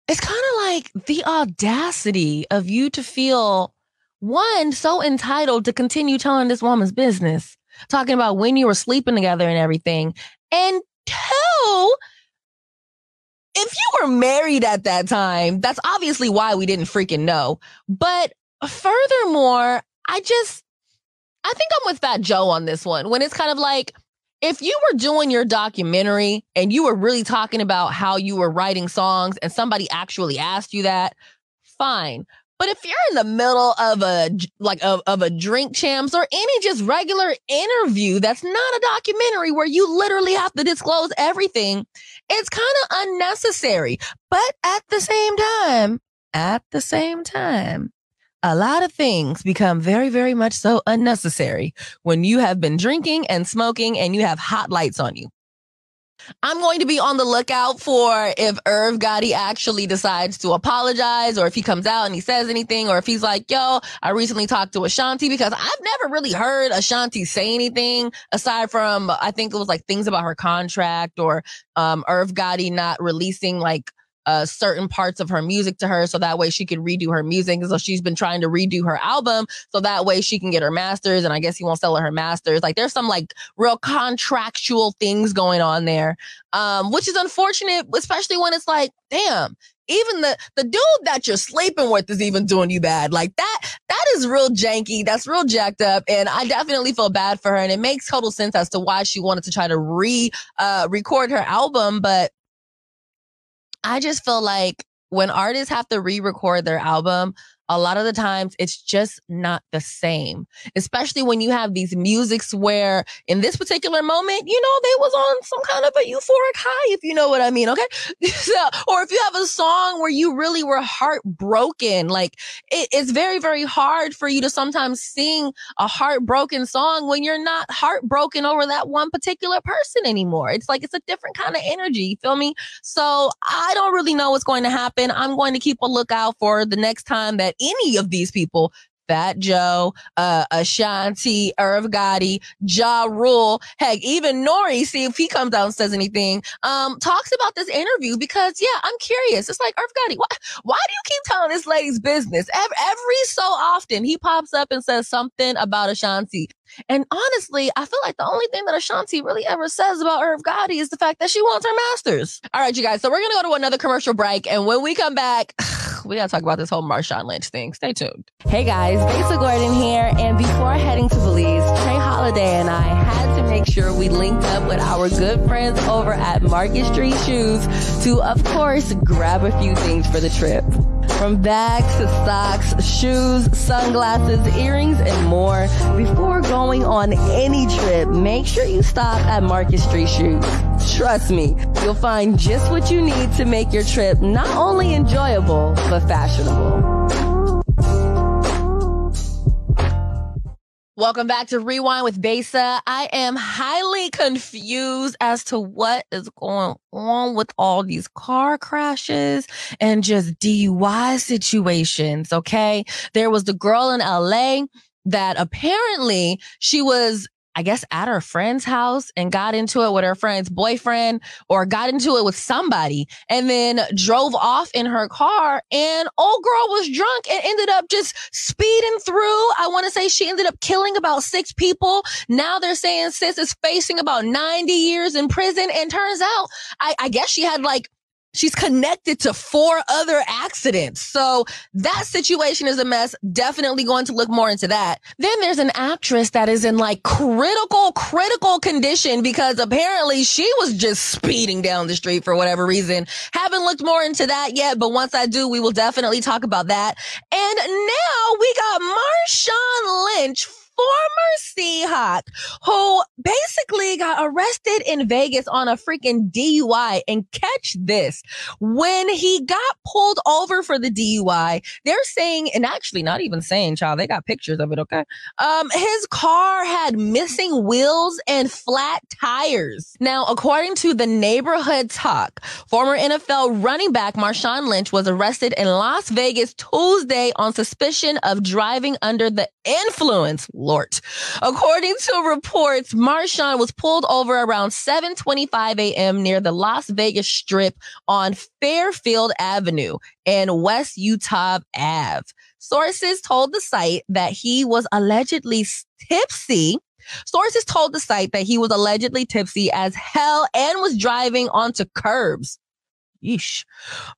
it's 0.09 0.21
kind 0.21 0.43
of 0.53 0.65
like 0.65 0.91
the 1.07 1.25
audacity 1.25 2.47
of 2.51 2.69
you 2.69 2.91
to 2.91 3.03
feel 3.03 3.75
one 4.21 4.71
so 4.73 5.03
entitled 5.03 5.65
to 5.65 5.73
continue 5.73 6.17
telling 6.17 6.49
this 6.49 6.63
woman's 6.63 6.93
business, 6.93 7.57
talking 7.89 8.15
about 8.15 8.37
when 8.37 8.57
you 8.57 8.67
were 8.67 8.75
sleeping 8.75 9.17
together 9.17 9.49
and 9.49 9.59
everything. 9.59 10.15
And 10.53 10.81
two, 11.07 11.95
if 13.57 13.75
you 13.75 14.01
were 14.01 14.09
married 14.09 14.65
at 14.65 14.85
that 14.85 15.09
time, 15.09 15.61
that's 15.61 15.81
obviously 15.85 16.29
why 16.29 16.55
we 16.55 16.67
didn't 16.67 16.85
freaking 16.85 17.21
know. 17.21 17.59
But 17.89 18.33
furthermore, 18.67 19.83
I 20.09 20.21
just 20.21 20.63
I 21.45 21.53
think 21.55 21.71
I'm 21.73 21.93
with 21.93 22.01
Fat 22.01 22.21
Joe 22.21 22.49
on 22.49 22.65
this 22.65 22.85
one 22.85 23.11
when 23.11 23.23
it's 23.23 23.35
kind 23.35 23.51
of 23.51 23.59
like, 23.59 23.95
if 24.41 24.61
you 24.61 24.77
were 24.91 24.99
doing 24.99 25.31
your 25.31 25.45
documentary 25.45 26.45
and 26.57 26.73
you 26.73 26.85
were 26.85 26.97
really 26.97 27.23
talking 27.23 27.61
about 27.61 27.93
how 27.93 28.17
you 28.17 28.37
were 28.37 28.51
writing 28.51 28.89
songs 28.89 29.37
and 29.39 29.53
somebody 29.53 29.89
actually 29.91 30.39
asked 30.39 30.75
you 30.75 30.83
that, 30.83 31.15
fine. 31.79 32.27
But 32.59 32.69
if 32.69 32.85
you're 32.85 32.95
in 33.11 33.17
the 33.17 33.25
middle 33.25 33.73
of 33.73 34.03
a 34.03 34.31
like 34.61 34.85
of, 34.85 35.01
of 35.07 35.23
a 35.23 35.31
drink 35.31 35.75
champs 35.75 36.15
or 36.15 36.27
any 36.31 36.61
just 36.61 36.83
regular 36.83 37.35
interview 37.49 38.21
that's 38.21 38.45
not 38.45 38.53
a 38.53 38.89
documentary 38.95 39.51
where 39.51 39.67
you 39.67 39.99
literally 39.99 40.35
have 40.35 40.53
to 40.53 40.65
disclose 40.65 41.11
everything, 41.19 41.87
it's 42.31 42.49
kind 42.49 42.63
of 42.83 42.99
unnecessary. 43.09 43.99
But 44.31 44.55
at 44.65 44.83
the 44.91 45.01
same 45.01 45.37
time, 45.37 46.01
at 46.35 46.63
the 46.71 46.81
same 46.81 47.25
time, 47.25 47.93
a 48.43 48.57
lot 48.57 48.83
of 48.85 48.93
things 48.93 49.43
become 49.43 49.81
very, 49.81 50.09
very 50.09 50.35
much 50.35 50.53
so 50.53 50.83
unnecessary 50.87 51.75
when 52.03 52.25
you 52.25 52.41
have 52.41 52.61
been 52.61 52.77
drinking 52.77 53.27
and 53.29 53.47
smoking 53.47 53.99
and 53.99 54.15
you 54.15 54.23
have 54.23 54.39
hot 54.39 54.71
lights 54.71 54.99
on 54.99 55.15
you. 55.17 55.29
I'm 56.43 56.61
going 56.61 56.81
to 56.81 56.87
be 56.87 57.01
on 57.01 57.17
the 57.17 57.25
lookout 57.25 57.81
for 57.81 58.33
if 58.37 58.59
Irv 58.67 58.99
Gotti 58.99 59.33
actually 59.33 59.87
decides 59.87 60.39
to 60.39 60.53
apologize 60.53 61.37
or 61.37 61.47
if 61.47 61.55
he 61.55 61.63
comes 61.63 61.87
out 61.87 62.05
and 62.05 62.15
he 62.15 62.21
says 62.21 62.49
anything 62.49 62.89
or 62.89 62.99
if 62.99 63.07
he's 63.07 63.23
like, 63.23 63.51
yo, 63.51 63.81
I 64.03 64.11
recently 64.11 64.47
talked 64.47 64.73
to 64.75 64.85
Ashanti 64.85 65.29
because 65.29 65.53
I've 65.53 65.81
never 65.81 66.13
really 66.13 66.33
heard 66.33 66.71
Ashanti 66.71 67.25
say 67.25 67.55
anything 67.55 68.13
aside 68.31 68.71
from, 68.71 69.11
I 69.11 69.33
think 69.33 69.53
it 69.53 69.59
was 69.59 69.69
like 69.69 69.85
things 69.87 70.07
about 70.07 70.23
her 70.23 70.37
contract 70.37 71.19
or, 71.19 71.43
um, 71.75 72.05
Irv 72.07 72.33
Gotti 72.35 72.71
not 72.71 73.03
releasing 73.03 73.59
like 73.59 73.91
uh, 74.27 74.47
certain 74.47 74.89
parts 74.89 75.21
of 75.21 75.29
her 75.29 75.43
music 75.43 75.79
to 75.79 75.89
her 75.89 76.07
so 76.07 76.19
that 76.19 76.39
way 76.39 76.51
she 76.51 76.65
could 76.67 76.79
redo 76.79 77.13
her 77.13 77.23
music. 77.23 77.61
And 77.61 77.69
so 77.69 77.79
she's 77.79 78.01
been 78.01 78.15
trying 78.15 78.41
to 78.43 78.49
redo 78.49 78.85
her 78.85 78.99
album 78.99 79.47
so 79.71 79.81
that 79.81 80.05
way 80.05 80.21
she 80.21 80.39
can 80.39 80.51
get 80.51 80.63
her 80.63 80.71
masters. 80.71 81.25
And 81.25 81.33
I 81.33 81.39
guess 81.39 81.57
he 81.57 81.65
won't 81.65 81.81
sell 81.81 81.97
her 81.97 82.03
her 82.03 82.13
masters. 82.13 82.63
Like 82.63 82.77
there's 82.77 82.93
some 82.93 83.09
like 83.09 83.35
real 83.57 83.77
contractual 83.79 84.95
things 85.01 85.33
going 85.33 85.61
on 85.61 85.85
there, 85.85 86.17
um, 86.53 86.93
which 86.93 87.09
is 87.09 87.17
unfortunate, 87.17 87.87
especially 87.95 88.37
when 88.37 88.53
it's 88.53 88.69
like, 88.69 88.91
damn, 89.11 89.57
even 89.89 90.21
the 90.21 90.37
the 90.57 90.65
dude 90.65 91.05
that 91.05 91.27
you're 91.27 91.37
sleeping 91.37 91.91
with 91.91 92.09
is 92.09 92.23
even 92.23 92.47
doing 92.47 92.71
you 92.71 92.81
bad. 92.81 93.13
Like 93.13 93.35
that 93.37 93.59
that 93.89 94.05
is 94.17 94.27
real 94.27 94.49
janky. 94.51 95.05
That's 95.05 95.27
real 95.27 95.45
jacked 95.45 95.83
up. 95.83 96.05
And 96.09 96.29
I 96.29 96.47
definitely 96.47 96.93
feel 96.93 97.11
bad 97.11 97.41
for 97.41 97.51
her. 97.51 97.57
And 97.57 97.73
it 97.73 97.81
makes 97.81 98.07
total 98.07 98.31
sense 98.31 98.55
as 98.55 98.69
to 98.71 98.81
why 98.81 99.03
she 99.03 99.21
wanted 99.21 99.45
to 99.45 99.51
try 99.51 99.69
to 99.69 99.77
re 99.77 100.31
uh 100.59 100.89
record 100.91 101.31
her 101.31 101.39
album. 101.39 102.01
But 102.01 102.31
I 103.85 104.01
just 104.01 104.25
feel 104.25 104.43
like 104.43 104.85
when 105.11 105.31
artists 105.31 105.69
have 105.71 105.89
to 105.89 106.01
re-record 106.01 106.65
their 106.65 106.79
album, 106.79 107.35
a 107.69 107.79
lot 107.79 107.97
of 107.97 108.05
the 108.05 108.13
times 108.13 108.55
it's 108.59 108.81
just 108.81 109.21
not 109.29 109.63
the 109.73 109.81
same, 109.81 110.47
especially 110.77 111.23
when 111.23 111.41
you 111.41 111.51
have 111.51 111.75
these 111.75 111.95
musics 111.97 112.53
where 112.53 113.05
in 113.27 113.41
this 113.41 113.57
particular 113.57 114.03
moment, 114.03 114.43
you 114.47 114.61
know, 114.61 114.81
they 114.83 114.95
was 114.99 115.13
on 115.15 115.43
some 115.43 115.61
kind 115.63 115.85
of 115.85 115.93
a 115.97 116.05
euphoric 116.05 116.57
high, 116.57 116.93
if 116.93 117.03
you 117.03 117.15
know 117.15 117.29
what 117.29 117.41
I 117.41 117.51
mean. 117.51 117.69
Okay. 117.69 117.87
so, 118.27 118.69
or 118.89 119.03
if 119.03 119.11
you 119.11 119.21
have 119.25 119.43
a 119.43 119.47
song 119.47 120.01
where 120.01 120.11
you 120.11 120.37
really 120.37 120.63
were 120.63 120.83
heartbroken, 120.83 122.09
like 122.09 122.35
it, 122.71 122.89
it's 122.93 123.11
very, 123.11 123.39
very 123.39 123.65
hard 123.65 124.15
for 124.15 124.29
you 124.29 124.41
to 124.43 124.51
sometimes 124.51 125.01
sing 125.01 125.53
a 125.79 125.87
heartbroken 125.87 126.67
song 126.67 127.09
when 127.09 127.23
you're 127.23 127.43
not 127.43 127.67
heartbroken 127.71 128.45
over 128.45 128.67
that 128.67 128.89
one 128.89 129.11
particular 129.11 129.61
person 129.65 130.03
anymore. 130.05 130.51
It's 130.51 130.69
like, 130.69 130.83
it's 130.83 130.95
a 130.95 131.01
different 131.07 131.37
kind 131.37 131.55
of 131.55 131.63
energy. 131.65 132.03
You 132.03 132.17
feel 132.17 132.37
me? 132.37 132.55
So 132.83 133.31
I 133.43 133.71
don't 133.75 133.95
really 133.95 134.15
know 134.15 134.31
what's 134.33 134.45
going 134.45 134.65
to 134.65 134.71
happen. 134.71 135.11
I'm 135.11 135.37
going 135.37 135.55
to 135.55 135.61
keep 135.61 135.79
a 135.81 135.87
lookout 135.87 136.37
for 136.39 136.67
the 136.67 136.77
next 136.77 137.05
time 137.05 137.37
that 137.39 137.52
that 137.53 137.55
any 137.61 137.97
of 137.97 138.11
these 138.11 138.31
people 138.31 138.73
Fat 139.09 139.39
Joe, 139.39 139.93
uh, 140.17 140.45
Ashanti, 140.51 141.53
Irv 141.59 141.87
Gotti, 141.87 142.41
Ja 142.61 143.05
Rule, 143.05 143.61
heck, 143.79 143.99
even 143.99 144.45
Nori, 144.45 144.85
see 144.85 145.05
if 145.05 145.17
he 145.17 145.29
comes 145.29 145.53
out 145.53 145.67
and 145.67 145.75
says 145.75 145.93
anything, 145.93 146.43
um, 146.63 146.99
talks 146.99 147.31
about 147.35 147.55
this 147.55 147.69
interview 147.69 148.17
because, 148.17 148.55
yeah, 148.61 148.81
I'm 148.83 148.95
curious. 149.01 149.49
It's 149.49 149.61
like, 149.61 149.75
Irv 149.79 149.91
Gotti, 149.91 150.17
why, 150.17 150.27
why 150.63 150.79
do 150.87 150.93
you 150.93 151.03
keep 151.05 151.23
telling 151.25 151.51
this 151.51 151.67
lady's 151.67 152.01
business? 152.01 152.47
Every, 152.55 152.77
every 152.81 153.25
so 153.25 153.43
often, 153.43 154.05
he 154.05 154.17
pops 154.19 154.55
up 154.55 154.69
and 154.71 154.83
says 154.83 155.09
something 155.09 155.57
about 155.57 155.91
Ashanti. 155.91 156.49
And 156.89 157.05
honestly, 157.11 157.71
I 157.77 157.85
feel 157.85 158.01
like 158.03 158.17
the 158.17 158.27
only 158.27 158.47
thing 158.51 158.65
that 158.65 158.75
Ashanti 158.75 159.21
really 159.21 159.45
ever 159.47 159.69
says 159.69 160.01
about 160.01 160.23
Irv 160.23 160.41
Gotti 160.43 160.81
is 160.81 160.89
the 160.89 160.97
fact 160.97 161.19
that 161.19 161.29
she 161.29 161.43
wants 161.43 161.67
her 161.67 161.73
masters. 161.91 162.41
All 162.55 162.63
right, 162.63 162.75
you 162.75 162.83
guys. 162.83 163.03
So 163.03 163.11
we're 163.11 163.21
going 163.21 163.31
to 163.31 163.43
go 163.43 163.51
to 163.51 163.55
another 163.57 163.79
commercial 163.79 164.15
break. 164.15 164.51
And 164.51 164.65
when 164.65 164.83
we 164.83 164.95
come 164.95 165.15
back, 165.15 165.55
we 166.05 166.17
got 166.17 166.25
to 166.25 166.29
talk 166.31 166.43
about 166.43 166.59
this 166.59 166.71
whole 166.71 166.83
Marshawn 166.83 167.25
Lynch 167.25 167.49
thing. 167.49 167.73
Stay 167.75 167.93
tuned. 167.93 168.31
Hey 168.47 168.65
guys, 168.65 168.99
Besa 169.13 169.37
Gordon 169.39 169.73
here. 169.75 170.11
And 170.19 170.39
before 170.39 170.73
heading 170.75 171.09
to 171.09 171.15
Belize, 171.17 171.83
Trey 171.83 171.95
Holiday 171.95 172.55
and 172.61 172.69
I 172.71 172.81
had 172.81 173.37
to 173.37 173.42
make 173.53 173.67
sure 173.67 173.93
we 173.93 174.09
linked 174.09 174.43
up 174.45 174.67
with 174.67 174.81
our 174.81 175.11
good 175.11 175.39
friends 175.47 175.79
over 175.81 176.15
at 176.15 176.41
Market 176.41 176.87
Street 176.87 177.15
Shoes 177.27 177.63
to, 178.03 178.23
of 178.23 178.43
course, 178.45 178.95
grab 179.05 179.45
a 179.45 179.53
few 179.61 179.77
things 179.77 180.07
for 180.07 180.21
the 180.21 180.31
trip. 180.31 180.65
From 181.19 181.43
bags 181.43 181.87
to 181.99 182.09
socks, 182.25 182.83
shoes, 182.83 183.45
sunglasses, 183.57 184.57
earrings, 184.57 184.99
and 185.01 185.27
more. 185.29 185.69
Before 185.99 186.41
going 186.41 186.83
on 186.83 187.13
any 187.13 187.67
trip, 187.77 188.09
make 188.09 188.47
sure 188.47 188.65
you 188.65 188.83
stop 188.83 189.21
at 189.27 189.43
Market 189.43 189.81
Street 189.81 190.09
Shoes. 190.09 190.45
Trust 190.97 191.31
me, 191.31 191.55
you'll 191.83 191.93
find 191.93 192.39
just 192.39 192.71
what 192.71 192.91
you 192.91 193.03
need 193.03 193.33
to 193.35 193.45
make 193.45 193.71
your 193.71 193.85
trip 193.85 194.23
not 194.23 194.49
only 194.57 194.95
enjoyable, 194.95 195.75
but 195.91 196.01
fashionable. 196.09 197.32
Welcome 201.03 201.27
back 201.27 201.49
to 201.49 201.59
Rewind 201.59 202.05
with 202.05 202.23
Besa. 202.23 202.81
I 202.87 203.09
am 203.13 203.35
highly 203.35 204.09
confused 204.11 205.17
as 205.21 205.43
to 205.47 205.59
what 205.59 206.07
is 206.13 206.29
going 206.39 206.77
on 206.93 207.35
with 207.35 207.53
all 207.59 207.83
these 207.83 208.07
car 208.07 208.57
crashes 208.57 209.49
and 209.81 210.05
just 210.05 210.39
DUI 210.39 211.19
situations. 211.19 212.33
Okay. 212.33 212.85
There 213.15 213.31
was 213.31 213.43
the 213.43 213.53
girl 213.53 213.91
in 213.91 213.99
LA 213.99 214.67
that 215.05 215.41
apparently 215.41 216.39
she 216.61 216.83
was 216.83 217.29
I 217.55 217.63
guess 217.63 217.85
at 217.91 218.09
her 218.09 218.21
friend's 218.21 218.65
house 218.65 219.11
and 219.17 219.31
got 219.31 219.55
into 219.55 219.83
it 219.83 219.93
with 219.93 220.05
her 220.05 220.15
friend's 220.15 220.49
boyfriend 220.49 221.21
or 221.49 221.67
got 221.67 221.89
into 221.89 222.17
it 222.17 222.25
with 222.25 222.37
somebody 222.37 223.07
and 223.29 223.49
then 223.49 223.81
drove 223.95 224.35
off 224.35 224.71
in 224.75 224.87
her 224.87 225.09
car 225.09 225.63
and 225.71 226.09
old 226.19 226.43
girl 226.43 226.67
was 226.71 226.89
drunk 226.89 227.31
and 227.31 227.41
ended 227.45 227.69
up 227.71 227.89
just 227.89 228.15
speeding 228.35 228.99
through. 229.01 229.51
I 229.59 229.69
want 229.69 229.85
to 229.87 229.91
say 229.91 230.09
she 230.09 230.29
ended 230.29 230.47
up 230.47 230.61
killing 230.61 230.97
about 230.97 231.23
six 231.23 231.53
people. 231.53 232.03
Now 232.29 232.59
they're 232.59 232.75
saying 232.75 233.11
sis 233.11 233.39
is 233.39 233.55
facing 233.63 233.99
about 233.99 234.25
90 234.25 234.73
years 234.73 235.15
in 235.15 235.29
prison 235.29 235.69
and 235.75 235.91
turns 235.91 236.21
out 236.21 236.49
I, 236.81 236.95
I 236.99 237.09
guess 237.09 237.31
she 237.31 237.43
had 237.43 237.63
like 237.63 237.91
She's 238.35 238.55
connected 238.55 239.21
to 239.21 239.35
four 239.35 239.83
other 239.89 240.23
accidents. 240.27 241.01
So 241.01 241.45
that 241.75 242.05
situation 242.07 242.67
is 242.67 242.79
a 242.79 242.85
mess. 242.85 243.15
Definitely 243.33 243.85
going 243.85 244.07
to 244.07 244.13
look 244.13 244.29
more 244.29 244.49
into 244.49 244.69
that. 244.69 245.01
Then 245.19 245.41
there's 245.41 245.59
an 245.59 245.71
actress 245.75 246.31
that 246.31 246.49
is 246.49 246.65
in 246.65 246.79
like 246.79 247.03
critical, 247.03 247.93
critical 247.93 248.59
condition 248.59 249.23
because 249.23 249.59
apparently 249.59 250.25
she 250.25 250.51
was 250.59 250.75
just 250.75 251.11
speeding 251.11 251.63
down 251.63 251.87
the 251.87 251.97
street 251.97 252.25
for 252.25 252.35
whatever 252.35 252.67
reason. 252.67 253.07
Haven't 253.33 253.65
looked 253.65 253.83
more 253.83 254.03
into 254.03 254.27
that 254.27 254.51
yet, 254.55 254.79
but 254.79 254.93
once 254.93 255.15
I 255.15 255.27
do, 255.27 255.49
we 255.49 255.61
will 255.61 255.73
definitely 255.73 256.21
talk 256.21 256.45
about 256.45 256.69
that. 256.69 256.95
And 257.33 257.57
now 257.57 258.37
we 258.41 258.55
got 258.55 258.81
Marshawn 258.81 260.17
Lynch 260.17 260.47
former 260.77 261.33
Seahawk 261.41 262.23
who 262.65 263.03
basically 263.23 263.97
got 263.97 264.19
arrested 264.21 264.83
in 264.87 265.09
Vegas 265.09 265.47
on 265.49 265.69
a 265.69 265.77
freaking 265.77 266.31
DUI. 266.31 267.01
And 267.09 267.25
catch 267.33 267.77
this. 267.79 268.23
When 268.61 269.09
he 269.09 269.45
got 269.45 269.77
pulled 269.87 270.19
over 270.27 270.63
for 270.63 270.79
the 270.79 270.91
DUI, 270.91 271.63
they're 271.85 272.05
saying, 272.05 272.51
and 272.55 272.65
actually 272.65 273.03
not 273.03 273.21
even 273.21 273.41
saying, 273.41 273.77
child, 273.77 273.99
they 273.99 274.07
got 274.07 274.27
pictures 274.27 274.59
of 274.61 274.73
it. 274.73 274.79
Okay. 274.79 275.05
Um, 275.39 275.71
his 275.71 276.07
car 276.07 276.65
had 276.65 276.99
missing 276.99 277.65
wheels 277.65 278.21
and 278.29 278.51
flat 278.51 279.03
tires. 279.21 279.97
Now, 280.01 280.25
according 280.27 280.75
to 280.77 280.95
the 280.95 281.07
neighborhood 281.07 281.91
talk, 281.91 282.45
former 282.69 282.97
NFL 282.97 283.63
running 283.63 283.93
back 283.93 284.15
Marshawn 284.15 284.69
Lynch 284.69 284.93
was 284.93 285.09
arrested 285.09 285.55
in 285.57 285.67
Las 285.67 286.09
Vegas 286.11 286.55
Tuesday 286.55 287.33
on 287.37 287.53
suspicion 287.53 288.19
of 288.23 288.43
driving 288.43 288.97
under 289.03 289.31
the 289.31 289.49
influence. 289.65 290.49
Lord. 290.63 291.01
According 291.43 291.95
to 292.01 292.29
reports, 292.29 292.95
Marshawn 292.95 293.59
was 293.59 293.73
pulled 293.73 294.07
over 294.09 294.43
around 294.43 294.71
7:25 294.71 295.79
a.m. 295.79 296.23
near 296.23 296.41
the 296.41 296.53
Las 296.53 296.89
Vegas 296.89 297.29
Strip 297.29 297.75
on 298.09 298.35
Fairfield 298.61 299.33
Avenue 299.39 299.99
and 300.27 300.63
West 300.63 300.97
Utah 300.97 301.59
Ave. 301.77 302.27
Sources 302.59 303.21
told 303.21 303.53
the 303.53 303.61
site 303.61 304.03
that 304.09 304.33
he 304.33 304.65
was 304.65 304.87
allegedly 304.93 305.67
tipsy 306.09 306.79
Sources 307.27 307.65
told 307.65 307.93
the 307.93 308.01
site 308.01 308.33
that 308.33 308.43
he 308.43 308.59
was 308.59 308.71
allegedly 308.71 309.27
tipsy 309.27 309.71
as 309.73 309.95
hell 309.95 310.47
and 310.55 310.81
was 310.81 310.97
driving 310.97 311.49
onto 311.51 311.85
curbs. 311.95 312.59
Yeesh. 313.23 313.65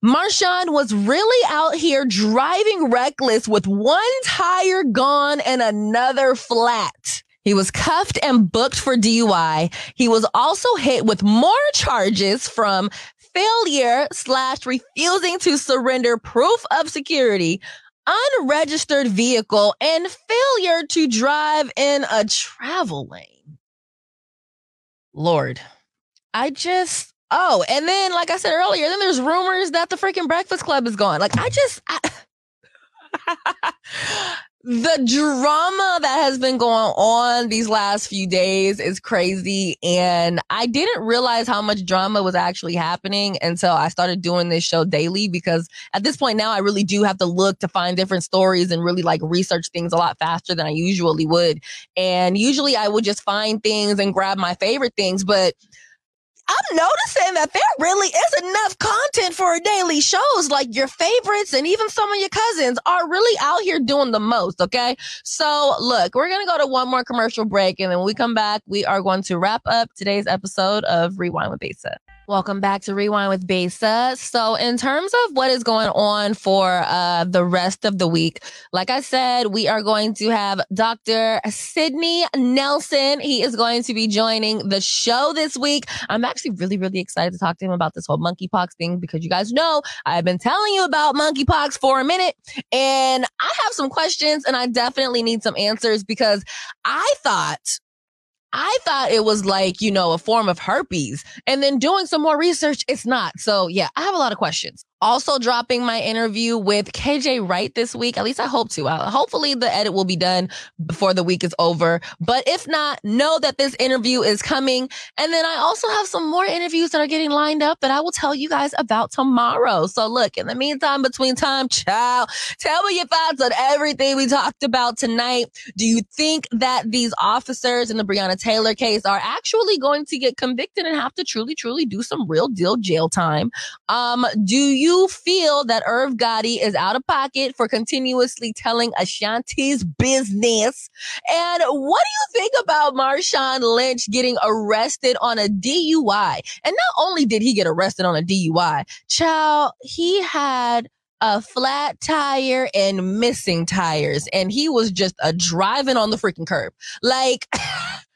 Marshawn 0.04 0.72
was 0.72 0.94
really 0.94 1.46
out 1.50 1.74
here 1.74 2.04
driving 2.04 2.90
reckless 2.90 3.46
with 3.46 3.66
one 3.66 4.02
tire 4.24 4.84
gone 4.84 5.40
and 5.40 5.60
another 5.60 6.34
flat. 6.34 7.22
He 7.44 7.52
was 7.52 7.70
cuffed 7.70 8.18
and 8.22 8.50
booked 8.50 8.80
for 8.80 8.96
DUI. 8.96 9.72
He 9.94 10.08
was 10.08 10.26
also 10.32 10.74
hit 10.76 11.04
with 11.04 11.22
more 11.22 11.52
charges 11.74 12.48
from 12.48 12.88
failure 13.34 14.06
slash 14.12 14.64
refusing 14.64 15.38
to 15.40 15.58
surrender 15.58 16.16
proof 16.16 16.64
of 16.70 16.88
security, 16.88 17.60
unregistered 18.06 19.08
vehicle, 19.08 19.74
and 19.80 20.06
failure 20.06 20.86
to 20.86 21.08
drive 21.08 21.70
in 21.76 22.06
a 22.10 22.24
travel 22.24 23.06
lane. 23.08 23.58
Lord, 25.12 25.60
I 26.32 26.50
just 26.50 27.13
Oh, 27.30 27.64
and 27.68 27.88
then, 27.88 28.12
like 28.12 28.30
I 28.30 28.36
said 28.36 28.52
earlier, 28.52 28.88
then 28.88 28.98
there's 29.00 29.20
rumors 29.20 29.72
that 29.72 29.90
the 29.90 29.96
freaking 29.96 30.28
Breakfast 30.28 30.64
Club 30.64 30.86
is 30.86 30.96
gone. 30.96 31.20
Like, 31.20 31.36
I 31.36 31.48
just. 31.48 31.82
I, 31.88 31.98
the 34.66 35.04
drama 35.06 35.98
that 36.00 36.22
has 36.22 36.38
been 36.38 36.56
going 36.56 36.92
on 36.96 37.50
these 37.50 37.68
last 37.68 38.08
few 38.08 38.26
days 38.26 38.80
is 38.80 38.98
crazy. 38.98 39.76
And 39.82 40.40
I 40.48 40.64
didn't 40.64 41.04
realize 41.04 41.46
how 41.46 41.60
much 41.60 41.84
drama 41.84 42.22
was 42.22 42.34
actually 42.34 42.74
happening 42.74 43.36
until 43.42 43.72
I 43.72 43.88
started 43.88 44.22
doing 44.22 44.48
this 44.48 44.64
show 44.64 44.86
daily 44.86 45.28
because 45.28 45.68
at 45.92 46.02
this 46.02 46.16
point 46.16 46.38
now 46.38 46.50
I 46.50 46.58
really 46.58 46.82
do 46.82 47.02
have 47.02 47.18
to 47.18 47.26
look 47.26 47.58
to 47.58 47.68
find 47.68 47.94
different 47.94 48.24
stories 48.24 48.70
and 48.70 48.82
really 48.82 49.02
like 49.02 49.20
research 49.22 49.68
things 49.70 49.92
a 49.92 49.96
lot 49.96 50.18
faster 50.18 50.54
than 50.54 50.66
I 50.66 50.70
usually 50.70 51.26
would. 51.26 51.62
And 51.94 52.38
usually 52.38 52.74
I 52.74 52.88
would 52.88 53.04
just 53.04 53.20
find 53.22 53.62
things 53.62 53.98
and 53.98 54.14
grab 54.14 54.38
my 54.38 54.54
favorite 54.54 54.94
things. 54.96 55.24
But 55.24 55.52
I'm 56.46 56.76
noticing 56.76 57.34
that 57.34 57.52
there 57.52 57.62
really 57.78 58.08
is 58.08 58.42
enough 58.42 58.78
content 58.78 59.34
for 59.34 59.58
daily 59.60 60.00
shows. 60.00 60.50
Like 60.50 60.74
your 60.74 60.88
favorites 60.88 61.54
and 61.54 61.66
even 61.66 61.88
some 61.88 62.10
of 62.12 62.18
your 62.18 62.28
cousins 62.28 62.78
are 62.86 63.08
really 63.08 63.38
out 63.40 63.62
here 63.62 63.80
doing 63.80 64.12
the 64.12 64.20
most. 64.20 64.60
Okay. 64.60 64.96
So 65.24 65.74
look, 65.80 66.14
we're 66.14 66.28
going 66.28 66.44
to 66.44 66.50
go 66.50 66.58
to 66.58 66.66
one 66.66 66.88
more 66.88 67.04
commercial 67.04 67.44
break. 67.44 67.80
And 67.80 67.90
then 67.90 67.98
when 67.98 68.06
we 68.06 68.14
come 68.14 68.34
back, 68.34 68.62
we 68.66 68.84
are 68.84 69.00
going 69.00 69.22
to 69.24 69.38
wrap 69.38 69.62
up 69.66 69.88
today's 69.94 70.26
episode 70.26 70.84
of 70.84 71.18
Rewind 71.18 71.50
with 71.50 71.60
Besa. 71.60 71.96
Welcome 72.26 72.60
back 72.60 72.80
to 72.82 72.94
Rewind 72.94 73.28
with 73.28 73.46
Besa. 73.46 74.14
So, 74.16 74.54
in 74.54 74.78
terms 74.78 75.12
of 75.12 75.36
what 75.36 75.50
is 75.50 75.62
going 75.62 75.88
on 75.88 76.32
for 76.32 76.82
uh, 76.86 77.24
the 77.24 77.44
rest 77.44 77.84
of 77.84 77.98
the 77.98 78.08
week, 78.08 78.42
like 78.72 78.88
I 78.88 79.02
said, 79.02 79.48
we 79.48 79.68
are 79.68 79.82
going 79.82 80.14
to 80.14 80.30
have 80.30 80.62
Dr. 80.72 81.42
Sydney 81.50 82.24
Nelson. 82.34 83.20
He 83.20 83.42
is 83.42 83.54
going 83.56 83.82
to 83.82 83.92
be 83.92 84.08
joining 84.08 84.70
the 84.70 84.80
show 84.80 85.32
this 85.34 85.54
week. 85.54 85.84
I'm 86.08 86.24
actually 86.24 86.52
really, 86.52 86.78
really 86.78 86.98
excited 86.98 87.34
to 87.34 87.38
talk 87.38 87.58
to 87.58 87.66
him 87.66 87.72
about 87.72 87.92
this 87.92 88.06
whole 88.06 88.18
monkeypox 88.18 88.68
thing 88.78 89.00
because 89.00 89.22
you 89.22 89.28
guys 89.28 89.52
know 89.52 89.82
I've 90.06 90.24
been 90.24 90.38
telling 90.38 90.72
you 90.72 90.86
about 90.86 91.16
monkeypox 91.16 91.78
for 91.78 92.00
a 92.00 92.04
minute 92.04 92.36
and 92.72 93.26
I 93.38 93.52
have 93.64 93.74
some 93.74 93.90
questions 93.90 94.46
and 94.46 94.56
I 94.56 94.66
definitely 94.66 95.22
need 95.22 95.42
some 95.42 95.56
answers 95.58 96.02
because 96.02 96.42
I 96.86 97.12
thought 97.18 97.80
I 98.54 98.78
thought 98.82 99.10
it 99.10 99.24
was 99.24 99.44
like, 99.44 99.80
you 99.80 99.90
know, 99.90 100.12
a 100.12 100.18
form 100.18 100.48
of 100.48 100.60
herpes. 100.60 101.24
And 101.46 101.62
then 101.62 101.78
doing 101.78 102.06
some 102.06 102.22
more 102.22 102.38
research, 102.38 102.84
it's 102.88 103.04
not. 103.04 103.38
So 103.38 103.66
yeah, 103.66 103.88
I 103.96 104.02
have 104.02 104.14
a 104.14 104.18
lot 104.18 104.32
of 104.32 104.38
questions 104.38 104.84
Also 105.04 105.38
dropping 105.38 105.84
my 105.84 106.00
interview 106.00 106.56
with 106.56 106.90
KJ 106.92 107.46
Wright 107.46 107.74
this 107.74 107.94
week. 107.94 108.16
At 108.16 108.24
least 108.24 108.40
I 108.40 108.46
hope 108.46 108.70
to. 108.70 108.88
Uh, 108.88 109.10
hopefully 109.10 109.54
the 109.54 109.70
edit 109.70 109.92
will 109.92 110.06
be 110.06 110.16
done 110.16 110.48
before 110.86 111.12
the 111.12 111.22
week 111.22 111.44
is 111.44 111.54
over. 111.58 112.00
But 112.20 112.44
if 112.46 112.66
not, 112.66 113.00
know 113.04 113.38
that 113.40 113.58
this 113.58 113.76
interview 113.78 114.22
is 114.22 114.40
coming. 114.40 114.88
And 115.18 115.30
then 115.30 115.44
I 115.44 115.56
also 115.56 115.88
have 115.88 116.06
some 116.06 116.30
more 116.30 116.46
interviews 116.46 116.88
that 116.92 117.02
are 117.02 117.06
getting 117.06 117.28
lined 117.28 117.62
up 117.62 117.80
that 117.80 117.90
I 117.90 118.00
will 118.00 118.12
tell 118.12 118.34
you 118.34 118.48
guys 118.48 118.72
about 118.78 119.12
tomorrow. 119.12 119.86
So 119.88 120.06
look, 120.06 120.38
in 120.38 120.46
the 120.46 120.54
meantime, 120.54 121.02
between 121.02 121.34
time, 121.34 121.68
ciao. 121.68 122.26
Tell 122.58 122.82
me 122.84 122.96
your 122.96 123.06
thoughts 123.06 123.42
on 123.42 123.50
everything 123.58 124.16
we 124.16 124.26
talked 124.26 124.62
about 124.62 124.96
tonight. 124.96 125.48
Do 125.76 125.84
you 125.84 126.00
think 126.14 126.48
that 126.50 126.90
these 126.90 127.12
officers 127.18 127.90
in 127.90 127.98
the 127.98 128.04
Breonna 128.04 128.40
Taylor 128.40 128.74
case 128.74 129.04
are 129.04 129.20
actually 129.22 129.76
going 129.76 130.06
to 130.06 130.16
get 130.16 130.38
convicted 130.38 130.86
and 130.86 130.96
have 130.96 131.12
to 131.16 131.24
truly, 131.24 131.54
truly 131.54 131.84
do 131.84 132.02
some 132.02 132.26
real 132.26 132.48
deal 132.48 132.78
jail 132.78 133.10
time? 133.10 133.50
Um, 133.90 134.24
do 134.44 134.56
you 134.94 135.08
feel 135.08 135.64
that 135.64 135.82
Irv 135.86 136.14
Gotti 136.14 136.60
is 136.60 136.74
out 136.74 136.96
of 136.96 137.06
pocket 137.06 137.56
for 137.56 137.68
continuously 137.68 138.52
telling 138.52 138.92
Ashanti's 138.92 139.84
business? 139.84 140.88
And 141.30 141.62
what 141.66 142.02
do 142.04 142.10
you 142.10 142.26
think 142.32 142.52
about 142.62 142.94
Marshawn 142.94 143.60
Lynch 143.60 144.08
getting 144.10 144.36
arrested 144.44 145.16
on 145.20 145.38
a 145.38 145.48
DUI? 145.48 146.40
And 146.64 146.74
not 146.76 147.06
only 147.06 147.26
did 147.26 147.42
he 147.42 147.54
get 147.54 147.66
arrested 147.66 148.06
on 148.06 148.16
a 148.16 148.22
DUI, 148.22 148.84
child, 149.08 149.72
he 149.82 150.22
had 150.22 150.88
a 151.20 151.40
flat 151.40 152.00
tire 152.00 152.68
and 152.74 153.18
missing 153.18 153.66
tires. 153.66 154.28
And 154.32 154.52
he 154.52 154.68
was 154.68 154.90
just 154.90 155.14
a 155.22 155.32
driving 155.32 155.96
on 155.96 156.10
the 156.10 156.16
freaking 156.16 156.46
curb. 156.46 156.72
Like, 157.02 157.46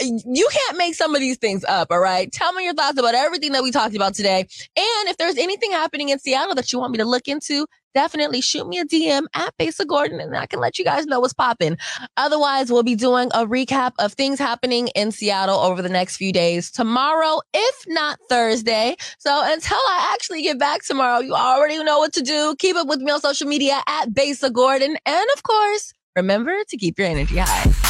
you 0.00 0.48
can't 0.52 0.78
make 0.78 0.94
some 0.94 1.14
of 1.14 1.20
these 1.20 1.38
things 1.38 1.64
up, 1.64 1.88
all 1.90 2.00
right? 2.00 2.30
Tell 2.32 2.52
me 2.52 2.64
your 2.64 2.74
thoughts 2.74 2.98
about 2.98 3.14
everything 3.14 3.52
that 3.52 3.62
we 3.62 3.70
talked 3.70 3.94
about 3.94 4.14
today. 4.14 4.40
And 4.40 5.08
if 5.08 5.16
there's 5.16 5.36
anything 5.36 5.72
happening 5.72 6.08
in 6.08 6.18
Seattle 6.18 6.54
that 6.54 6.72
you 6.72 6.78
want 6.78 6.92
me 6.92 6.98
to 6.98 7.04
look 7.04 7.28
into, 7.28 7.66
definitely 7.94 8.40
shoot 8.40 8.66
me 8.68 8.78
a 8.78 8.84
DM 8.84 9.26
at 9.34 9.56
Besa 9.58 9.84
Gordon 9.84 10.20
and 10.20 10.36
I 10.36 10.46
can 10.46 10.60
let 10.60 10.78
you 10.78 10.84
guys 10.84 11.06
know 11.06 11.20
what's 11.20 11.32
popping. 11.32 11.76
Otherwise, 12.16 12.70
we'll 12.70 12.82
be 12.82 12.94
doing 12.94 13.28
a 13.34 13.46
recap 13.46 13.92
of 13.98 14.12
things 14.12 14.38
happening 14.38 14.88
in 14.88 15.12
Seattle 15.12 15.58
over 15.58 15.82
the 15.82 15.88
next 15.88 16.16
few 16.16 16.32
days 16.32 16.70
tomorrow, 16.70 17.40
if 17.52 17.84
not 17.88 18.18
Thursday. 18.28 18.96
So 19.18 19.42
until 19.44 19.78
I 19.78 20.12
actually 20.14 20.42
get 20.42 20.58
back 20.58 20.84
tomorrow, 20.84 21.20
you 21.20 21.34
already 21.34 21.82
know 21.82 21.98
what 21.98 22.12
to 22.14 22.22
do. 22.22 22.54
Keep 22.58 22.76
up 22.76 22.88
with 22.88 23.00
me 23.00 23.10
on 23.10 23.20
social 23.20 23.48
media 23.48 23.80
at 23.88 24.14
Besa 24.14 24.50
Gordon. 24.50 24.96
And 25.04 25.26
of 25.34 25.42
course, 25.42 25.92
remember 26.16 26.54
to 26.68 26.76
keep 26.76 26.98
your 26.98 27.08
energy 27.08 27.38
high. 27.38 27.89